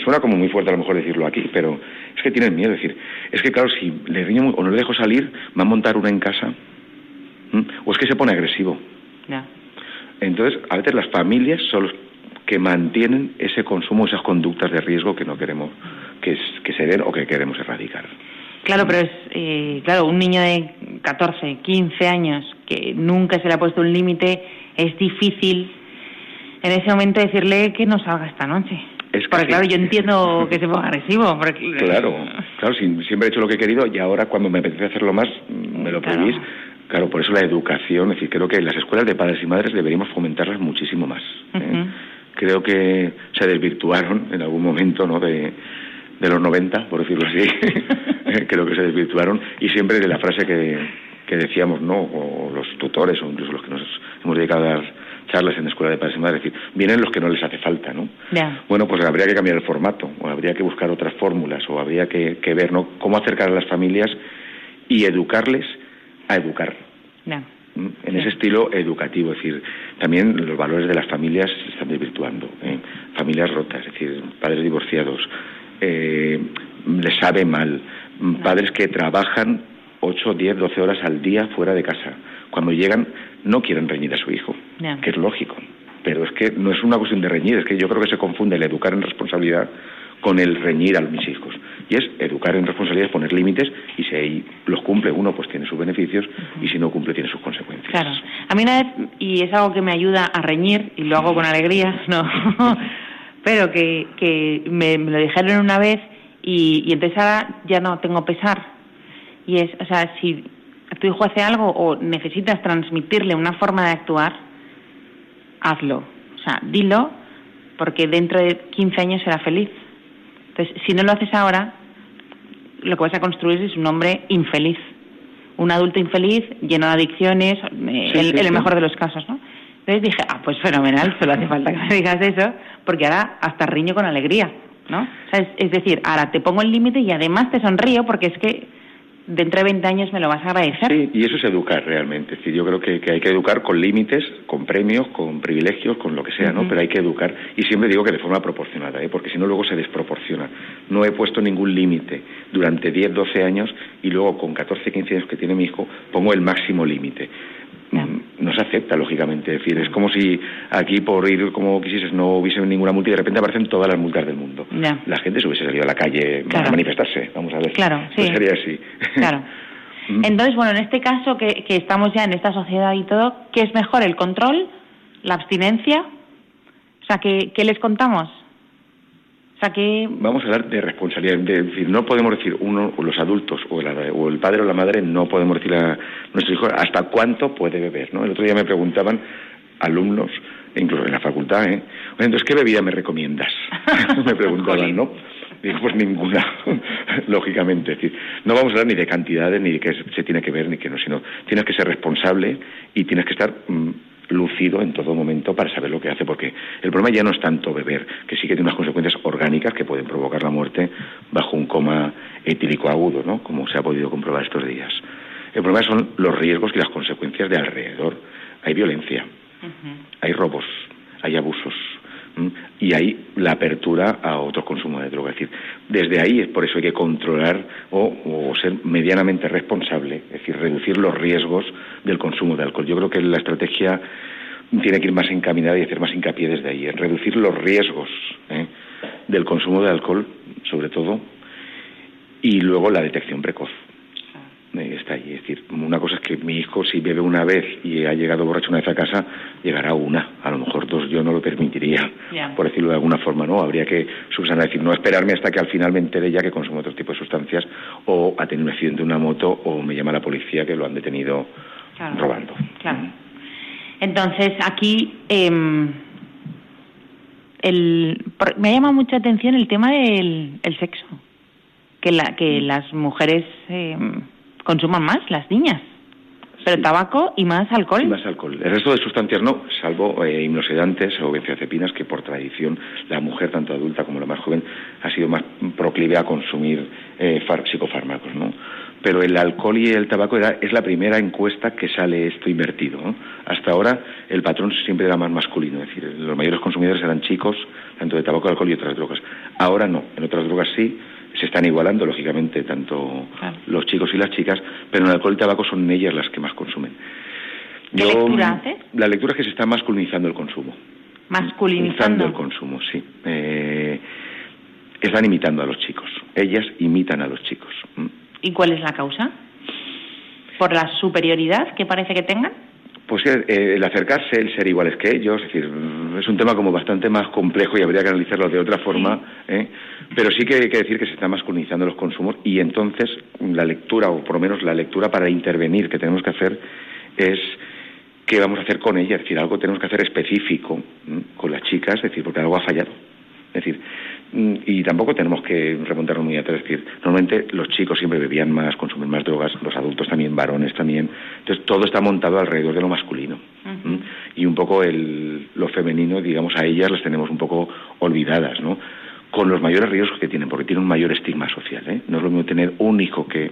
[0.04, 1.78] suena como muy fuerte a lo mejor decirlo aquí, pero
[2.16, 2.72] es que tienen miedo.
[2.72, 2.96] Es decir,
[3.32, 6.08] es que claro, si le riño o no le dejo salir, va a montar una
[6.08, 6.52] en casa,
[7.52, 7.64] ¿m?
[7.84, 8.78] o es que se pone agresivo.
[9.28, 9.44] Ya.
[10.20, 11.92] Entonces, a veces las familias son los
[12.48, 15.68] que mantienen ese consumo, esas conductas de riesgo que no queremos
[16.22, 18.06] que, es- que se den o que queremos erradicar.
[18.64, 20.70] Claro, pero es, eh, claro, un niño de
[21.02, 24.42] 14, 15 años que nunca se le ha puesto un límite,
[24.76, 25.70] es difícil
[26.62, 28.80] en ese momento decirle que no salga esta noche.
[29.12, 29.48] Es que porque sí.
[29.48, 31.38] claro, yo entiendo que se ponga agresivo.
[31.38, 32.14] Porque, Claro,
[32.58, 35.12] claro, si- siempre he hecho lo que he querido y ahora cuando me apetece hacerlo
[35.12, 36.36] más, mm, me lo prohibís.
[36.88, 39.74] Claro, por eso la educación, es decir, creo que las escuelas de padres y madres
[39.74, 41.22] deberíamos fomentarlas muchísimo más.
[41.54, 41.84] ¿eh?
[42.38, 45.18] Creo que se desvirtuaron en algún momento, ¿no?
[45.18, 45.52] De,
[46.20, 47.48] de los 90, por decirlo así.
[48.46, 50.78] creo que se desvirtuaron y siempre de la frase que,
[51.26, 52.00] que decíamos, ¿no?
[52.00, 53.82] O los tutores o incluso los que nos
[54.22, 54.94] hemos dedicado a dar
[55.32, 57.58] charlas en escuela de padres y madres, es decir, vienen los que no les hace
[57.58, 58.08] falta, ¿no?
[58.68, 62.08] Bueno, pues habría que cambiar el formato, o habría que buscar otras fórmulas, o habría
[62.08, 62.90] que, que ver ¿no?
[62.98, 64.10] cómo acercar a las familias
[64.88, 65.66] y educarles
[66.28, 66.74] a educar.
[67.26, 67.42] Ya.
[67.76, 67.90] ¿m?
[68.04, 69.62] En ese estilo educativo, es decir,
[69.98, 72.48] también los valores de las familias se están desvirtuando.
[72.62, 72.78] ¿eh?
[73.16, 75.20] Familias rotas, es decir, padres divorciados,
[75.80, 76.40] eh,
[76.86, 77.80] les sabe mal,
[78.20, 79.62] m, padres que trabajan
[80.00, 82.14] 8, 10, 12 horas al día fuera de casa.
[82.50, 83.06] Cuando llegan
[83.44, 84.54] no quieren reñir a su hijo,
[85.02, 85.56] que es lógico.
[86.04, 88.18] Pero es que no es una cuestión de reñir, es que yo creo que se
[88.18, 89.68] confunde el educar en responsabilidad
[90.20, 91.54] con el reñir a mis hijos.
[91.88, 95.48] Y es educar en responsabilidad, es poner límites y si ahí los cumple uno, pues
[95.48, 96.26] tiene sus beneficios
[96.60, 97.90] y si no cumple, tiene sus consecuencias.
[97.90, 98.10] Claro.
[98.48, 101.34] A mí una vez, y es algo que me ayuda a reñir, y lo hago
[101.34, 102.24] con alegría, no,
[103.44, 105.98] pero que, que me, me lo dijeron una vez
[106.42, 108.78] y, y entonces ahora ya no tengo pesar.
[109.46, 110.44] Y es, o sea, si
[111.00, 114.34] tu hijo hace algo o necesitas transmitirle una forma de actuar,
[115.60, 115.98] hazlo.
[115.98, 117.10] O sea, dilo,
[117.76, 119.70] porque dentro de 15 años será feliz.
[120.48, 121.74] Entonces, si no lo haces ahora,
[122.82, 124.78] lo que vas a construir es un hombre infeliz.
[125.58, 128.50] Un adulto infeliz, lleno de adicciones, eh, Sí, el sí.
[128.50, 129.38] mejor de los casos, ¿no?
[129.80, 132.52] Entonces dije, ah, pues fenomenal, solo hace falta que me digas eso,
[132.84, 134.50] porque ahora hasta riño con alegría,
[134.88, 135.00] ¿no?
[135.02, 138.26] O sea, es, es decir, ahora te pongo el límite y además te sonrío porque
[138.26, 138.66] es que
[139.28, 140.88] dentro de 20 años me lo vas a agradecer.
[140.90, 142.34] Sí, y eso es educar realmente.
[142.34, 145.98] Es decir, yo creo que, que hay que educar con límites, con premios, con privilegios,
[145.98, 146.66] con lo que sea, ¿no?
[146.68, 149.08] Pero hay que educar, y siempre digo que de forma proporcionada, ¿eh?
[149.08, 150.48] porque si no luego se desproporciona.
[150.88, 152.22] No he puesto ningún límite
[152.52, 156.32] durante 10, 12 años y luego con 14, 15 años que tiene mi hijo pongo
[156.32, 157.28] el máximo límite.
[158.40, 159.54] No se acepta, lógicamente.
[159.54, 163.12] Es decir, es como si aquí por ir como quisieses no hubiese ninguna multa y
[163.12, 164.66] de repente aparecen todas las multas del mundo.
[164.80, 164.98] Ya.
[165.06, 166.68] La gente se hubiese salido a la calle Claro.
[166.68, 167.72] a manifestarse, vamos a ver.
[167.72, 168.34] Claro, Pues sí.
[168.34, 168.80] sería así.
[169.14, 169.42] Claro.
[170.10, 170.24] Mm.
[170.24, 173.60] Entonces, bueno, en este caso que, que estamos ya en esta sociedad y todo, ¿qué
[173.60, 174.66] es mejor, el control,
[175.22, 176.00] la abstinencia?
[176.00, 178.30] O sea, ¿qué, qué les contamos?
[179.58, 180.08] O sea, que...
[180.08, 181.38] Vamos a hablar de responsabilidad.
[181.38, 184.64] De, decir, no podemos decir uno, o los adultos, o, la- o el padre o
[184.64, 185.98] la madre, no podemos decir a
[186.32, 188.14] nuestros hijos hasta cuánto puede beber.
[188.14, 188.24] ¿no?
[188.24, 189.20] El otro día me preguntaban
[189.80, 190.30] alumnos,
[190.76, 191.82] incluso en la facultad, ¿eh?
[192.18, 193.52] Entonces, ¿qué bebida me recomiendas?
[194.24, 194.94] me preguntaban.
[194.94, 195.10] ¿no?
[195.60, 196.44] Digo, pues ninguna,
[197.26, 197.92] lógicamente.
[197.92, 200.52] Es decir, no vamos a hablar ni de cantidades, ni de qué se tiene que
[200.52, 202.58] ver, ni que no, sino tienes que ser responsable
[202.94, 203.90] y tienes que estar mm,
[204.28, 206.52] lúcido en todo momento para saber lo que hace, porque
[206.82, 209.84] el problema ya no es tanto beber, que sí que tiene unas consecuencias orgánicas que
[209.84, 210.90] pueden provocar la muerte
[211.32, 212.12] bajo un coma
[212.44, 213.42] etílico agudo, ¿no?
[213.42, 214.92] Como se ha podido comprobar estos días.
[215.54, 218.16] El problema son los riesgos y las consecuencias de alrededor.
[218.64, 219.24] Hay violencia,
[220.20, 220.64] hay robos,
[221.22, 221.74] hay abusos.
[222.80, 225.30] Y hay la apertura a otro consumo de droga.
[225.30, 225.50] Es decir,
[225.88, 230.56] desde ahí es por eso hay que controlar o, o ser medianamente responsable, es decir,
[230.56, 231.64] reducir los riesgos
[232.04, 232.86] del consumo de alcohol.
[232.86, 234.00] Yo creo que la estrategia
[234.70, 238.08] tiene que ir más encaminada y hacer más hincapié desde ahí, en reducir los riesgos
[238.50, 238.66] ¿eh?
[239.26, 240.26] del consumo de alcohol,
[240.70, 241.20] sobre todo
[242.42, 243.70] Y luego la detección precoz.
[244.74, 245.32] Eh, está ahí.
[245.34, 248.44] Es decir, una cosa es que mi hijo, si bebe una vez y ha llegado
[248.44, 249.24] borracho una vez a casa,
[249.64, 250.32] llegará una.
[250.42, 252.10] A lo mejor dos yo no lo permitiría,
[252.54, 253.60] por decirlo de alguna forma, ¿no?
[253.60, 254.06] Habría que
[254.36, 256.94] subsanar, es decir, no esperarme hasta que al final me entere ya que consume otro
[256.94, 257.64] tipo de sustancias
[258.04, 260.84] o ha tenido un accidente en una moto o me llama la policía que lo
[260.84, 261.46] han detenido
[261.96, 262.16] Claro.
[262.20, 262.54] robando.
[262.80, 262.98] Claro.
[264.00, 265.88] Entonces, aquí em,
[267.62, 268.22] el,
[268.58, 271.04] me ha llamado mucha atención el tema del el sexo.
[272.00, 274.20] Que, la, que las mujeres em,
[274.68, 275.80] consuman más, las niñas.
[276.62, 278.02] Pero tabaco y más alcohol.
[278.02, 278.58] Y más alcohol.
[278.62, 283.50] El resto de sustancias no, salvo eh, hipnosedantes o benzodiazepinas, que por tradición la mujer,
[283.50, 284.62] tanto adulta como la más joven,
[285.02, 285.42] ha sido más
[285.74, 286.86] proclive a consumir
[287.18, 287.42] eh,
[287.72, 288.52] psicofármacos, ¿no?
[289.02, 293.00] Pero el alcohol y el tabaco era, es la primera encuesta que sale esto invertido.
[293.00, 293.14] ¿no?
[293.46, 297.56] Hasta ahora el patrón siempre era más masculino, es decir, los mayores consumidores eran chicos,
[297.98, 299.20] tanto de tabaco, alcohol y otras drogas.
[299.58, 300.98] Ahora no, en otras drogas sí,
[301.38, 303.56] se están igualando, lógicamente, tanto Claro.
[303.66, 304.60] los chicos y las chicas,
[304.90, 306.92] pero en el alcohol y tabaco son ellas las que más consumen.
[307.96, 308.76] ¿Qué lectura haces?
[308.94, 310.74] La lectura es que se está masculinizando el consumo.
[311.28, 312.24] Masculinizando.
[312.26, 313.02] el consumo, sí.
[313.24, 314.00] Eh,
[315.00, 316.10] están imitando a los chicos.
[316.34, 317.72] Ellas imitan a los chicos.
[317.96, 318.08] ¿m?
[318.42, 319.30] ¿Y cuál es la causa?
[320.58, 322.52] ¿Por la superioridad que parece que tengan?
[323.08, 325.64] Pues eh, el acercarse, el ser iguales que ellos, es decir,
[326.20, 329.66] es un tema como bastante más complejo y habría que analizarlo de otra forma, ¿eh?
[330.14, 333.08] pero sí que hay que decir que se están masculinizando los consumos y entonces
[333.40, 336.60] la lectura, o por lo menos la lectura para intervenir que tenemos que hacer
[337.16, 337.38] es
[338.26, 340.78] qué vamos a hacer con ellas, es decir, algo tenemos que hacer específico
[341.34, 342.90] con las chicas, es decir, porque algo ha fallado.
[343.54, 343.80] Es decir,
[344.32, 346.58] y tampoco tenemos que remontarnos muy atrás.
[346.58, 350.74] Es decir, normalmente los chicos siempre bebían más, consumen más drogas, los adultos también, varones
[350.74, 351.08] también.
[351.40, 353.38] Entonces, todo está montado alrededor de lo masculino.
[354.36, 357.68] Y un poco el, lo femenino, digamos, a ellas las tenemos un poco
[357.98, 358.78] olvidadas, ¿no?
[359.30, 362.00] Con los mayores riesgos que tienen, porque tienen un mayor estigma social, ¿eh?
[362.08, 363.50] No es lo mismo tener un hijo que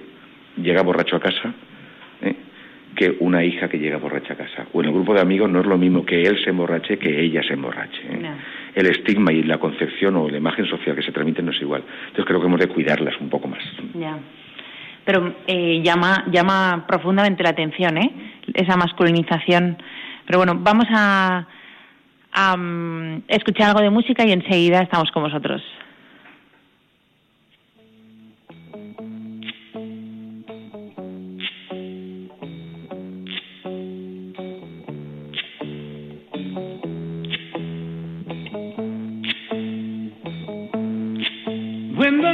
[0.57, 1.53] llega borracho a casa,
[2.23, 2.35] ¿eh?
[2.95, 4.67] que una hija que llega borracha a casa.
[4.73, 7.21] O en el grupo de amigos no es lo mismo que él se emborrache que
[7.21, 8.01] ella se emborrache.
[8.03, 8.19] ¿eh?
[8.21, 8.31] No.
[8.77, 11.83] El estigma y la concepción o la imagen social que se transmite no es igual.
[12.09, 13.63] Entonces creo que hemos de cuidarlas un poco más.
[13.95, 14.19] Ya.
[15.05, 18.13] Pero eh, llama, llama profundamente la atención, ¿eh?
[18.53, 19.79] Esa masculinización.
[20.27, 21.47] Pero bueno, vamos a,
[22.33, 25.63] a mm, escuchar algo de música y enseguida estamos con vosotros.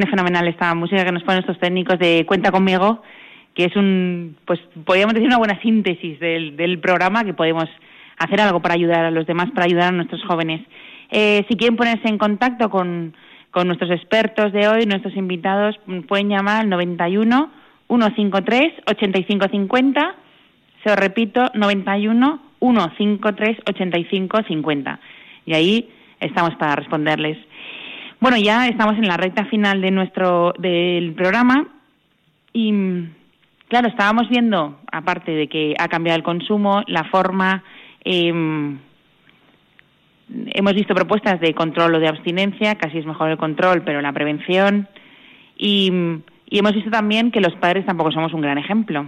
[0.00, 3.02] viene fenomenal esta música que nos ponen estos técnicos de Cuenta conmigo,
[3.54, 7.68] que es un, pues podríamos decir una buena síntesis del, del programa, que podemos
[8.16, 10.62] hacer algo para ayudar a los demás, para ayudar a nuestros jóvenes.
[11.10, 13.14] Eh, si quieren ponerse en contacto con,
[13.50, 15.78] con nuestros expertos de hoy, nuestros invitados,
[16.08, 17.50] pueden llamar al 91
[17.88, 20.14] 153 8550.
[20.82, 25.00] Se os repito, 91 153 8550.
[25.44, 25.90] Y ahí
[26.20, 27.36] estamos para responderles.
[28.20, 31.66] Bueno, ya estamos en la recta final de nuestro del programa
[32.52, 32.70] y
[33.66, 37.64] claro, estábamos viendo, aparte de que ha cambiado el consumo, la forma,
[38.04, 38.76] eh,
[40.28, 44.12] hemos visto propuestas de control o de abstinencia, casi es mejor el control, pero la
[44.12, 44.86] prevención.
[45.56, 45.90] Y,
[46.50, 49.06] y, hemos visto también que los padres tampoco somos un gran ejemplo.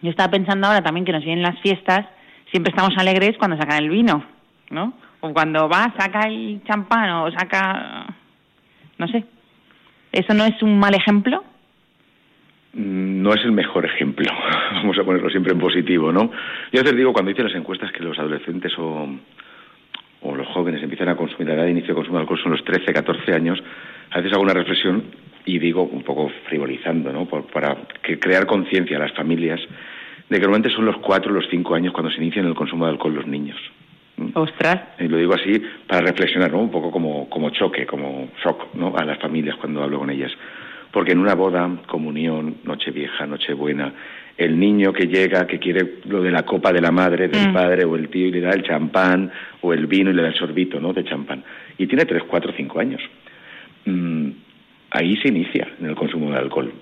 [0.00, 2.06] Yo estaba pensando ahora también que nos vienen las fiestas,
[2.50, 4.24] siempre estamos alegres cuando sacan el vino,
[4.70, 4.94] ¿no?
[5.20, 8.16] O cuando va, saca el champán o saca.
[9.02, 9.24] No sé.
[10.12, 11.42] ¿Eso no es un mal ejemplo?
[12.74, 14.24] no es el mejor ejemplo,
[14.72, 16.30] vamos a ponerlo siempre en positivo, ¿no?
[16.72, 19.06] Yo a veces digo cuando hice las encuestas que los adolescentes o,
[20.22, 22.52] o los jóvenes empiezan a consumir, la edad de inicio de consumo de alcohol son
[22.52, 23.62] los 13, 14 años,
[24.10, 25.04] a veces hago una reflexión
[25.44, 27.26] y digo, un poco frivolizando, ¿no?
[27.26, 29.60] para que crear conciencia a las familias
[30.30, 32.86] de que normalmente son los 4 o los 5 años cuando se inician el consumo
[32.86, 33.58] de alcohol los niños.
[34.34, 34.80] Ostras.
[34.98, 36.60] Y lo digo así para reflexionar, ¿no?
[36.60, 38.94] Un poco como, como choque, como shock, ¿no?
[38.96, 40.32] A las familias cuando hablo con ellas.
[40.90, 43.92] Porque en una boda, comunión, noche vieja, noche buena,
[44.36, 47.52] el niño que llega, que quiere lo de la copa de la madre, del mm.
[47.52, 50.28] padre o el tío y le da el champán o el vino y le da
[50.28, 50.92] el sorbito, ¿no?
[50.92, 51.42] De champán.
[51.78, 53.00] Y tiene tres, cuatro, cinco años.
[53.84, 54.30] Mm,
[54.90, 56.72] ahí se inicia en el consumo de alcohol.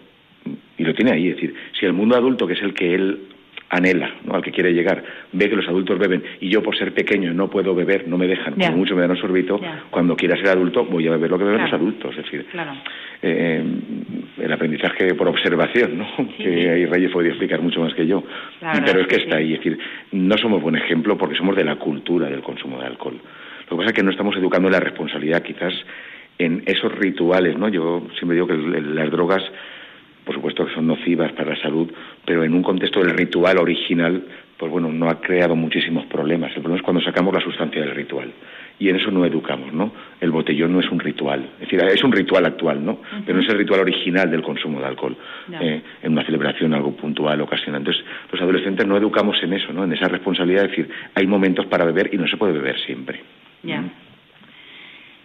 [0.79, 1.29] Y lo tiene ahí.
[1.29, 3.21] Es decir, si el mundo adulto, que es el que él
[3.71, 4.35] anhela, ¿no?
[4.35, 5.03] al que quiere llegar,
[5.33, 8.27] ve que los adultos beben y yo por ser pequeño no puedo beber, no me
[8.27, 9.61] dejan, como mucho me dan un sorbito,
[9.91, 12.17] cuando quiera ser adulto voy a beber lo que beben los adultos.
[12.17, 12.47] Es decir,
[13.23, 13.65] eh,
[14.39, 16.07] el aprendizaje por observación, ¿no?
[16.37, 18.25] que ahí Reyes podría explicar mucho más que yo,
[18.61, 19.55] pero es que está ahí.
[19.55, 19.79] Es decir,
[20.13, 23.21] no somos buen ejemplo porque somos de la cultura del consumo de alcohol.
[23.71, 25.73] Lo que pasa es que no estamos educando en la responsabilidad quizás
[26.39, 27.69] en esos rituales, ¿no?
[27.69, 29.43] Yo siempre digo que las drogas
[30.25, 31.91] por supuesto que son nocivas para la salud,
[32.25, 34.25] pero en un contexto del ritual original,
[34.61, 36.51] pues bueno, no ha creado muchísimos problemas.
[36.51, 38.31] El problema es cuando sacamos la sustancia del ritual.
[38.79, 39.93] Y en eso no educamos, ¿no?
[40.21, 41.51] El botellón no es un ritual.
[41.55, 43.01] Es decir, es un ritual actual, ¿no?
[43.27, 45.17] Pero no es el ritual original del consumo de alcohol.
[45.61, 47.81] Eh, en una celebración, algo puntual, ocasional.
[47.81, 48.03] Entonces,
[48.33, 49.85] los adolescentes no educamos en eso, ¿no?
[49.85, 53.23] En esa responsabilidad de decir, hay momentos para beber y no se puede beber siempre.
[53.63, 53.85] Ya.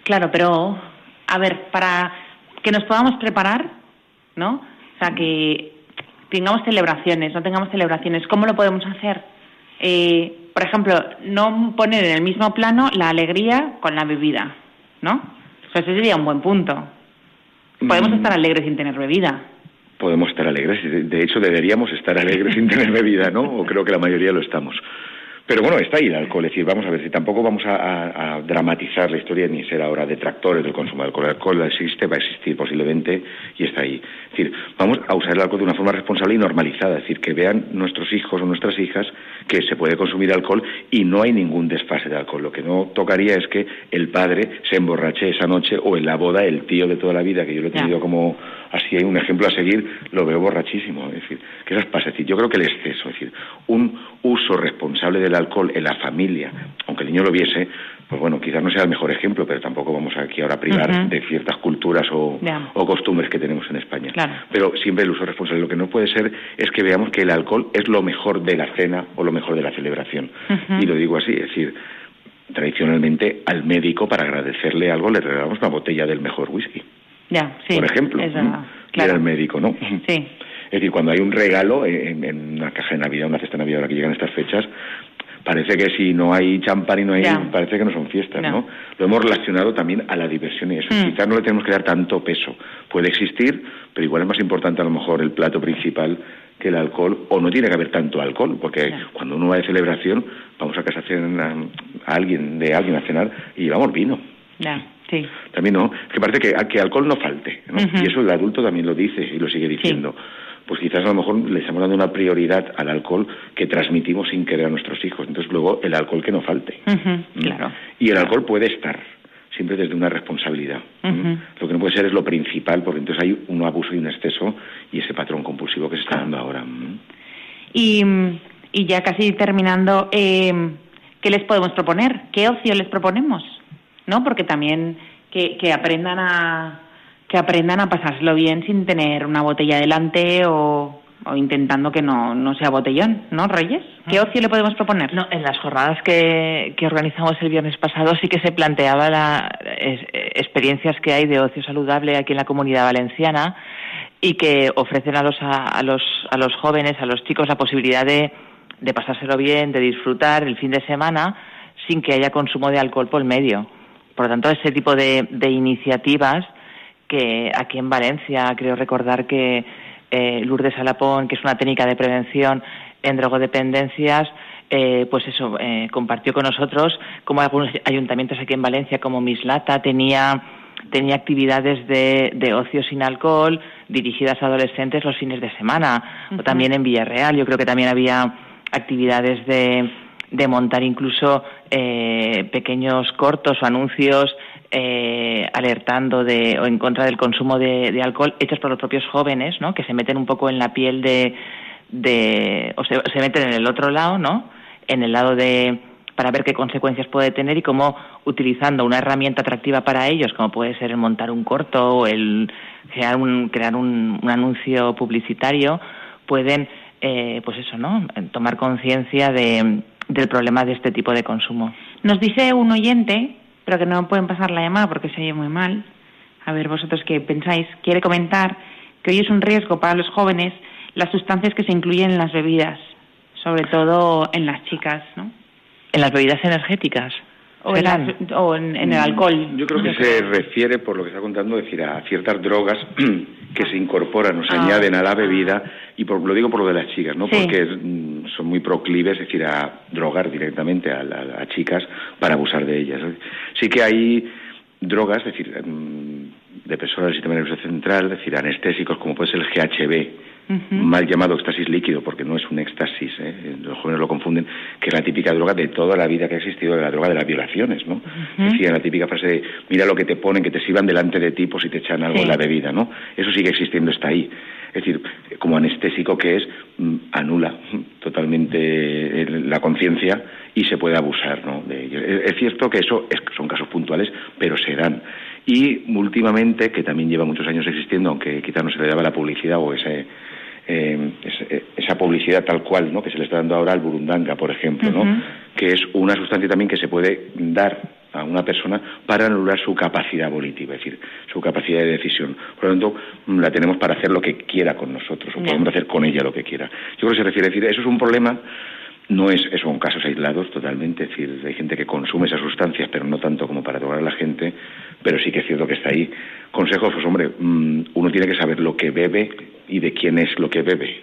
[0.03, 0.77] Claro, pero,
[1.27, 2.13] a ver, para
[2.61, 3.69] que nos podamos preparar,
[4.35, 4.55] ¿no?
[4.55, 5.74] O sea, que
[6.35, 8.27] tengamos celebraciones, no tengamos celebraciones.
[8.27, 9.21] ¿Cómo lo podemos hacer?
[9.79, 14.55] Eh, por ejemplo, no poner en el mismo plano la alegría con la bebida,
[15.01, 15.13] ¿no?
[15.67, 16.87] O sea, ese sería un buen punto.
[17.79, 18.15] Podemos mm.
[18.15, 19.41] estar alegres sin tener bebida.
[19.97, 23.43] Podemos estar alegres, de hecho deberíamos estar alegres sin tener bebida, ¿no?
[23.43, 24.75] O creo que la mayoría lo estamos.
[25.47, 26.45] Pero bueno, está ahí el alcohol.
[26.45, 30.05] Es decir, vamos a ver, si tampoco vamos a, dramatizar la historia ni ser ahora
[30.05, 31.25] detractores del consumo de alcohol.
[31.25, 33.21] El alcohol existe, va a existir posiblemente
[33.57, 34.01] y está ahí.
[34.25, 36.97] Es decir, vamos a usar el alcohol de una forma responsable y normalizada.
[36.97, 39.05] Es decir, que vean nuestros hijos o nuestras hijas
[39.47, 42.43] que se puede consumir alcohol y no hay ningún desfase de alcohol.
[42.43, 46.15] Lo que no tocaría es que el padre se emborrache esa noche o en la
[46.15, 48.35] boda el tío de toda la vida, que yo lo he tenido como
[48.71, 51.07] así hay un ejemplo a seguir, lo veo borrachísimo.
[51.07, 52.09] Es decir, que esas pasa.
[52.09, 53.31] Es decir, yo creo que el exceso, es decir,
[53.67, 56.51] un uso responsable del alcohol en la familia,
[56.87, 57.67] aunque el niño lo viese,
[58.07, 61.09] pues bueno, quizás no sea el mejor ejemplo, pero tampoco vamos aquí ahora a privar
[61.09, 62.39] de ciertas culturas o,
[62.85, 64.13] costumbres que tenemos en España.
[64.51, 65.61] Pero siempre el uso responsable.
[65.61, 68.57] Lo que no puede ser es que veamos que el alcohol es lo mejor de
[68.57, 70.29] la cena o lo mejor de la celebración.
[70.79, 71.73] Y lo digo así, es decir,
[72.53, 76.83] tradicionalmente al médico para agradecerle algo le regalamos una botella del mejor whisky.
[77.29, 78.23] Ya, sí, por ejemplo,
[78.91, 79.13] claro.
[79.13, 79.75] el médico, ¿no?
[80.07, 80.27] Sí.
[80.65, 83.79] Es decir, cuando hay un regalo en, una caja de Navidad, una cesta de Navidad,
[83.79, 84.65] ahora que llegan estas fechas,
[85.45, 88.67] parece que si no hay champán y no hay, parece que no son fiestas, no.
[88.97, 90.89] Lo hemos relacionado también a la diversión y eso.
[90.91, 91.11] Mm.
[91.11, 92.55] Quizás no le tenemos que dar tanto peso.
[92.89, 96.17] Puede existir, pero igual es más importante a lo mejor el plato principal
[96.59, 99.65] que el alcohol, o no tiene que haber tanto alcohol, porque cuando uno va de
[99.65, 100.25] celebración,
[100.57, 104.19] vamos a casa a, alguien, de alguien a cenar y llevamos vino.
[104.57, 104.81] Ya.
[105.09, 105.23] Sí.
[105.53, 107.61] También no, que parece que, que alcohol no falte,
[108.01, 110.15] y eso el adulto también lo dice y lo sigue diciendo.
[110.67, 114.45] Pues quizás a lo mejor le estamos dando una prioridad al alcohol que transmitimos sin
[114.45, 115.27] querer a nuestros hijos.
[115.27, 116.79] Entonces luego el alcohol que no falte.
[116.85, 117.41] ¿Mm?
[117.41, 117.71] claro.
[117.99, 118.99] Y el alcohol puede estar,
[119.55, 120.79] siempre desde una responsabilidad.
[121.03, 124.07] Lo que no puede ser es lo principal, porque entonces hay un abuso y un
[124.07, 124.55] exceso
[124.91, 126.63] y ese patrón compulsivo que se está dando ahora.
[127.73, 128.03] Y,
[128.71, 130.71] y ya casi terminando, eh,
[131.21, 132.23] ¿qué les podemos proponer?
[132.31, 133.43] ¿Qué ocio les proponemos?
[134.07, 134.23] ¿no?
[134.23, 134.97] Porque también
[135.31, 136.79] que, que aprendan a
[137.27, 142.35] que aprendan a pasárselo bien sin tener una botella delante o, o intentando que no,
[142.35, 143.83] no sea botellón, ¿no, Reyes?
[144.07, 145.13] ¿Qué ocio le podemos proponer?
[145.13, 149.49] No, en las jornadas que, que organizamos el viernes pasado sí que se planteaba las
[150.35, 153.55] experiencias que hay de ocio saludable aquí en la comunidad valenciana
[154.21, 158.05] y que ofrecen a los, a, los, a los jóvenes, a los chicos, la posibilidad
[158.05, 158.31] de,
[158.81, 161.35] de pasárselo bien, de disfrutar el fin de semana
[161.87, 163.67] sin que haya consumo de alcohol por medio.
[164.15, 166.45] Por lo tanto, ese tipo de, de iniciativas
[167.07, 169.65] que aquí en Valencia creo recordar que
[170.11, 172.63] eh, Lourdes Alapón, que es una técnica de prevención
[173.03, 174.27] en drogodependencias,
[174.69, 179.81] eh, pues eso, eh, compartió con nosotros como algunos ayuntamientos aquí en Valencia, como Mislata,
[179.81, 180.41] tenía,
[180.89, 186.41] tenía actividades de, de ocio sin alcohol dirigidas a adolescentes los fines de semana, o
[186.41, 188.33] también en Villarreal, yo creo que también había
[188.71, 189.91] actividades de,
[190.31, 194.35] de montar incluso eh, pequeños cortos o anuncios
[194.71, 199.05] eh, alertando de, o en contra del consumo de, de, alcohol hechos por los propios
[199.11, 199.73] jóvenes, ¿no?
[199.73, 201.35] Que se meten un poco en la piel de,
[201.89, 204.49] de o se, se meten en el otro lado, ¿no?
[204.87, 205.79] En el lado de
[206.15, 210.49] para ver qué consecuencias puede tener y cómo utilizando una herramienta atractiva para ellos, como
[210.49, 212.51] puede ser el montar un corto o el
[212.93, 215.79] crear un, crear un, un anuncio publicitario,
[216.25, 216.69] pueden,
[217.01, 218.07] eh, pues eso, ¿no?
[218.31, 221.73] Tomar conciencia de, del problema de este tipo de consumo.
[222.03, 223.35] Nos dice un oyente,
[223.65, 225.83] pero que no pueden pasar la llamada porque se oye muy mal.
[226.45, 227.67] A ver, vosotros qué pensáis.
[227.83, 228.55] Quiere comentar
[229.01, 230.53] que hoy es un riesgo para los jóvenes
[230.93, 232.79] las sustancias que se incluyen en las bebidas,
[233.43, 235.31] sobre todo en las chicas, ¿no?
[235.91, 237.13] En las bebidas energéticas.
[237.63, 237.99] O, en, las,
[238.35, 239.57] o en, en, el alcohol.
[239.57, 242.77] Yo creo que se refiere, por lo que está contando, decir, a ciertas drogas
[243.55, 244.63] que se incorporan o se ah.
[244.63, 245.63] añaden a la bebida,
[245.97, 247.27] y por, lo digo por lo de las chicas, ¿no?
[247.27, 247.37] Sí.
[247.41, 251.83] Porque mm, son muy proclives, es decir, a drogar directamente a, a, a, chicas
[252.19, 253.01] para abusar de ellas.
[253.59, 254.31] Sí que hay
[254.79, 259.41] drogas, es decir, mm, depresoras del sistema nervioso central, es decir, anestésicos, como puede ser
[259.41, 260.81] el GHB, Uh -huh.
[260.83, 263.55] mal llamado éxtasis líquido, porque no es un éxtasis, ¿eh?
[263.63, 264.45] los jóvenes lo confunden,
[264.79, 267.09] que es la típica droga de toda la vida que ha existido, de la droga
[267.09, 267.95] de las violaciones, ¿no?
[267.95, 268.01] Uh
[268.37, 268.71] -huh.
[268.71, 271.47] La típica frase de, mira lo que te ponen, que te sirvan delante de ti,
[271.47, 272.23] por si te echan algo sí.
[272.23, 272.89] en la bebida, ¿no?
[273.17, 274.29] Eso sigue existiendo, está ahí.
[274.75, 275.01] Es decir,
[275.39, 277.53] como anestésico que es, mm, anula
[278.01, 280.21] totalmente la conciencia
[280.53, 281.63] y se puede abusar, ¿no?
[281.65, 281.99] De ello.
[281.99, 285.01] Es cierto que eso es, son casos puntuales, pero se dan.
[285.45, 289.13] Y últimamente, que también lleva muchos años existiendo, aunque quizás no se le daba la
[289.13, 290.05] publicidad o ese
[290.67, 291.11] eh,
[291.77, 293.03] esa publicidad tal cual ¿no?
[293.03, 295.01] que se le está dando ahora al burundanga, por ejemplo, ¿no?
[295.01, 295.23] Uh -huh.
[295.55, 297.79] que es una sustancia también que se puede dar
[298.13, 300.99] a una persona para anular su capacidad volitiva, es decir,
[301.31, 302.35] su capacidad de decisión.
[302.55, 302.95] Por lo tanto,
[303.27, 306.33] la tenemos para hacer lo que quiera con nosotros, o podemos hacer con ella lo
[306.33, 306.69] que quiera.
[306.97, 308.39] Yo creo que se refiere a decir, eso es un problema
[309.07, 313.05] no es, son casos aislados totalmente, es decir, hay gente que consume esas sustancias, pero
[313.05, 314.51] no tanto como para drogar a la gente,
[315.05, 316.09] pero sí que es cierto que está ahí.
[316.49, 319.29] Consejos, pues hombre, uno tiene que saber lo que bebe
[319.67, 320.99] y de quién es lo que bebe,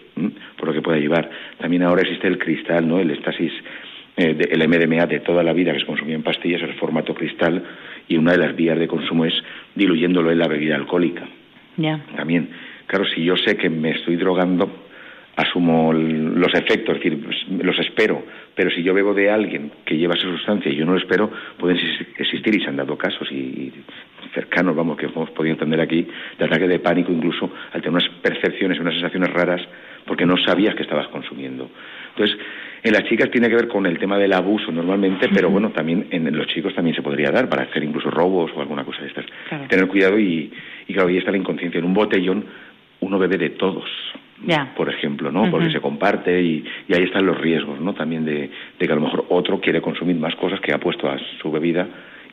[0.59, 1.31] por lo que pueda llevar.
[1.59, 2.99] También ahora existe el cristal, ¿no?
[2.99, 3.53] El éxtasis,
[4.17, 7.15] eh, de, el MDMA de toda la vida que se consumía en pastillas, el formato
[7.15, 7.63] cristal,
[8.09, 9.35] y una de las vías de consumo es
[9.77, 11.29] diluyéndolo en la bebida alcohólica.
[11.77, 12.05] Yeah.
[12.17, 12.51] También,
[12.87, 14.82] claro, si yo sé que me estoy drogando,
[15.37, 18.23] asumo los efectos, es decir, los espero,
[18.55, 21.31] pero si yo bebo de alguien que lleva esa sustancia y yo no lo espero,
[21.59, 21.79] pueden
[22.19, 23.73] existir y se han dado casos y
[24.35, 26.07] cercanos, vamos, que hemos podido entender aquí,
[26.39, 29.61] de ataque de pánico incluso al tener unas percepciones, unas sensaciones raras
[30.07, 31.71] porque no sabías que estabas consumiendo.
[32.11, 32.37] Entonces,
[32.83, 36.09] en las chicas tiene que ver con el tema del abuso normalmente, pero bueno, también
[36.11, 39.09] en los chicos también se podría dar para hacer incluso robos o alguna cosa de
[39.09, 39.25] estas.
[39.49, 39.65] Claro.
[39.69, 40.53] Tener cuidado y,
[40.89, 41.79] y claro, ahí está la inconsciencia.
[41.79, 42.45] En un botellón
[43.01, 43.89] uno bebe de todos
[44.47, 44.73] yeah.
[44.75, 45.43] por ejemplo, ¿no?
[45.43, 45.51] Uh -huh.
[45.51, 47.95] Porque se comparte y, y, ahí están los riesgos, ¿no?
[47.95, 51.09] También de, de, que a lo mejor otro quiere consumir más cosas que ha puesto
[51.09, 51.87] a su bebida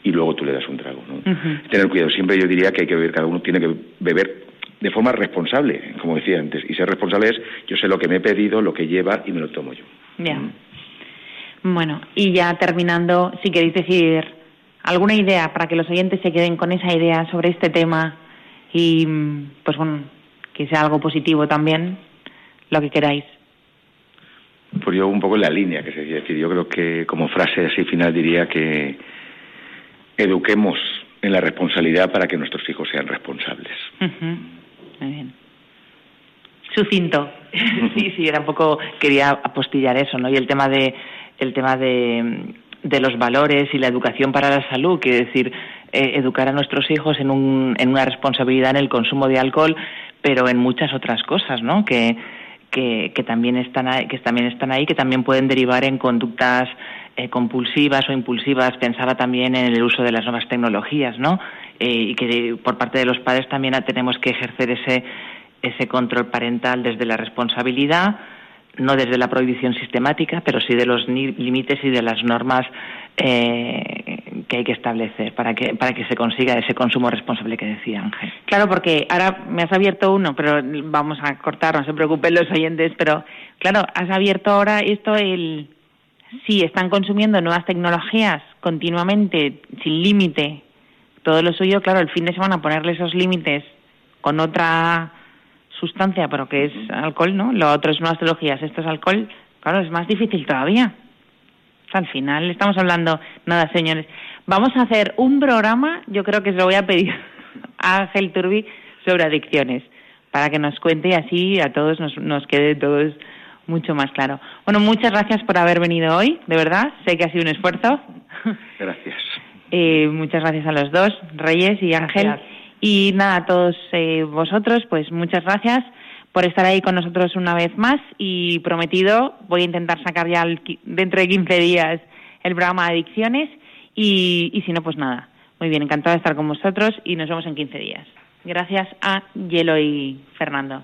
[0.04, 1.16] y luego tú le das un trago, ¿no?
[1.16, 1.70] Uh -huh.
[1.70, 2.10] Tener cuidado.
[2.10, 4.50] Siempre yo diría que hay que beber, cada uno tiene que beber
[4.80, 6.64] de forma responsable, como decía antes.
[6.70, 9.32] Y ser responsable es, yo sé lo que me he pedido, lo que lleva y
[9.32, 9.84] me lo tomo yo.
[10.18, 10.40] Yeah.
[10.40, 11.74] Mm.
[11.74, 14.24] Bueno, y ya terminando, si queréis decir
[14.84, 18.16] alguna idea para que los oyentes se queden con esa idea sobre este tema
[18.72, 19.06] y,
[19.64, 20.00] pues bueno,
[20.60, 21.98] que sea algo positivo también,
[22.70, 23.24] lo que queráis.
[24.84, 27.68] Pues yo un poco en la línea que se decir, yo creo que como frase
[27.68, 28.98] así final diría que
[30.18, 30.78] eduquemos
[31.22, 33.72] en la responsabilidad para que nuestros hijos sean responsables.
[34.02, 34.38] Uh -huh.
[35.00, 35.34] Muy bien.
[36.76, 37.32] Sucinto.
[37.96, 40.30] sí, sí, era un poco quería apostillar eso, ¿no?
[40.30, 40.94] Y el tema de
[41.38, 42.54] el tema de
[42.84, 45.52] de los valores y la educación para la salud, quiere decir
[45.92, 49.76] eh, educar a nuestros hijos en, un, en una responsabilidad en el consumo de alcohol,
[50.22, 51.86] pero en muchas otras cosas, ¿no?
[51.86, 52.18] Que,
[52.72, 56.70] que, que, también están ahí, que también están ahí, que también pueden derivar en conductas
[57.16, 58.78] eh, compulsivas o impulsivas.
[58.78, 61.40] Pensaba también en el uso de las nuevas tecnologías, ¿no?
[61.82, 65.02] y que por parte de los padres también tenemos que ejercer ese,
[65.62, 68.18] ese control parental desde la responsabilidad,
[68.78, 72.66] no desde la prohibición sistemática, pero sí de los límites y de las normas
[73.22, 77.66] eh, que hay que establecer para que, para que se consiga ese consumo responsable que
[77.66, 78.32] decía Ángel.
[78.46, 82.50] Claro, porque ahora me has abierto uno, pero vamos a cortar, no se preocupen los
[82.50, 83.26] oyentes, pero
[83.60, 85.70] claro, has abierto ahora esto el
[86.48, 90.62] si están consumiendo nuevas tecnologías continuamente, sin límite,
[91.24, 93.64] todo lo suyo, claro, el fin de semana ponerle esos límites
[94.22, 95.12] con otra
[95.80, 97.52] sustancia, pero que es alcohol, ¿no?
[97.52, 99.28] Lo otro es nuevas tecnologías, esto es alcohol,
[99.60, 100.94] claro, es más difícil todavía.
[101.94, 104.06] Al final estamos hablando, nada, señores.
[104.46, 107.14] Vamos a hacer un programa, yo creo que se lo voy a pedir
[107.78, 108.66] a Ángel Turbi
[109.06, 109.84] sobre adicciones,
[110.32, 113.14] para que nos cuente y así a todos nos, nos quede todos
[113.68, 114.40] mucho más claro.
[114.66, 116.92] Bueno, muchas gracias por haber venido hoy, de verdad.
[117.06, 118.02] Sé que ha sido un esfuerzo.
[118.80, 119.16] Gracias.
[119.72, 122.40] Eh, muchas gracias a los dos, Reyes y Ángel.
[122.82, 125.84] Y nada, a todos eh, vosotros, pues muchas gracias
[126.32, 130.46] por estar ahí con nosotros una vez más y prometido, voy a intentar sacar ya
[130.84, 132.02] dentro de 15 días
[132.44, 133.50] el programa de adicciones
[133.96, 135.30] y, y si no, pues nada.
[135.60, 138.08] Muy bien, encantado de estar con vosotros y nos vemos en 15 días.
[138.46, 140.84] Gracias a Yelo y Fernando.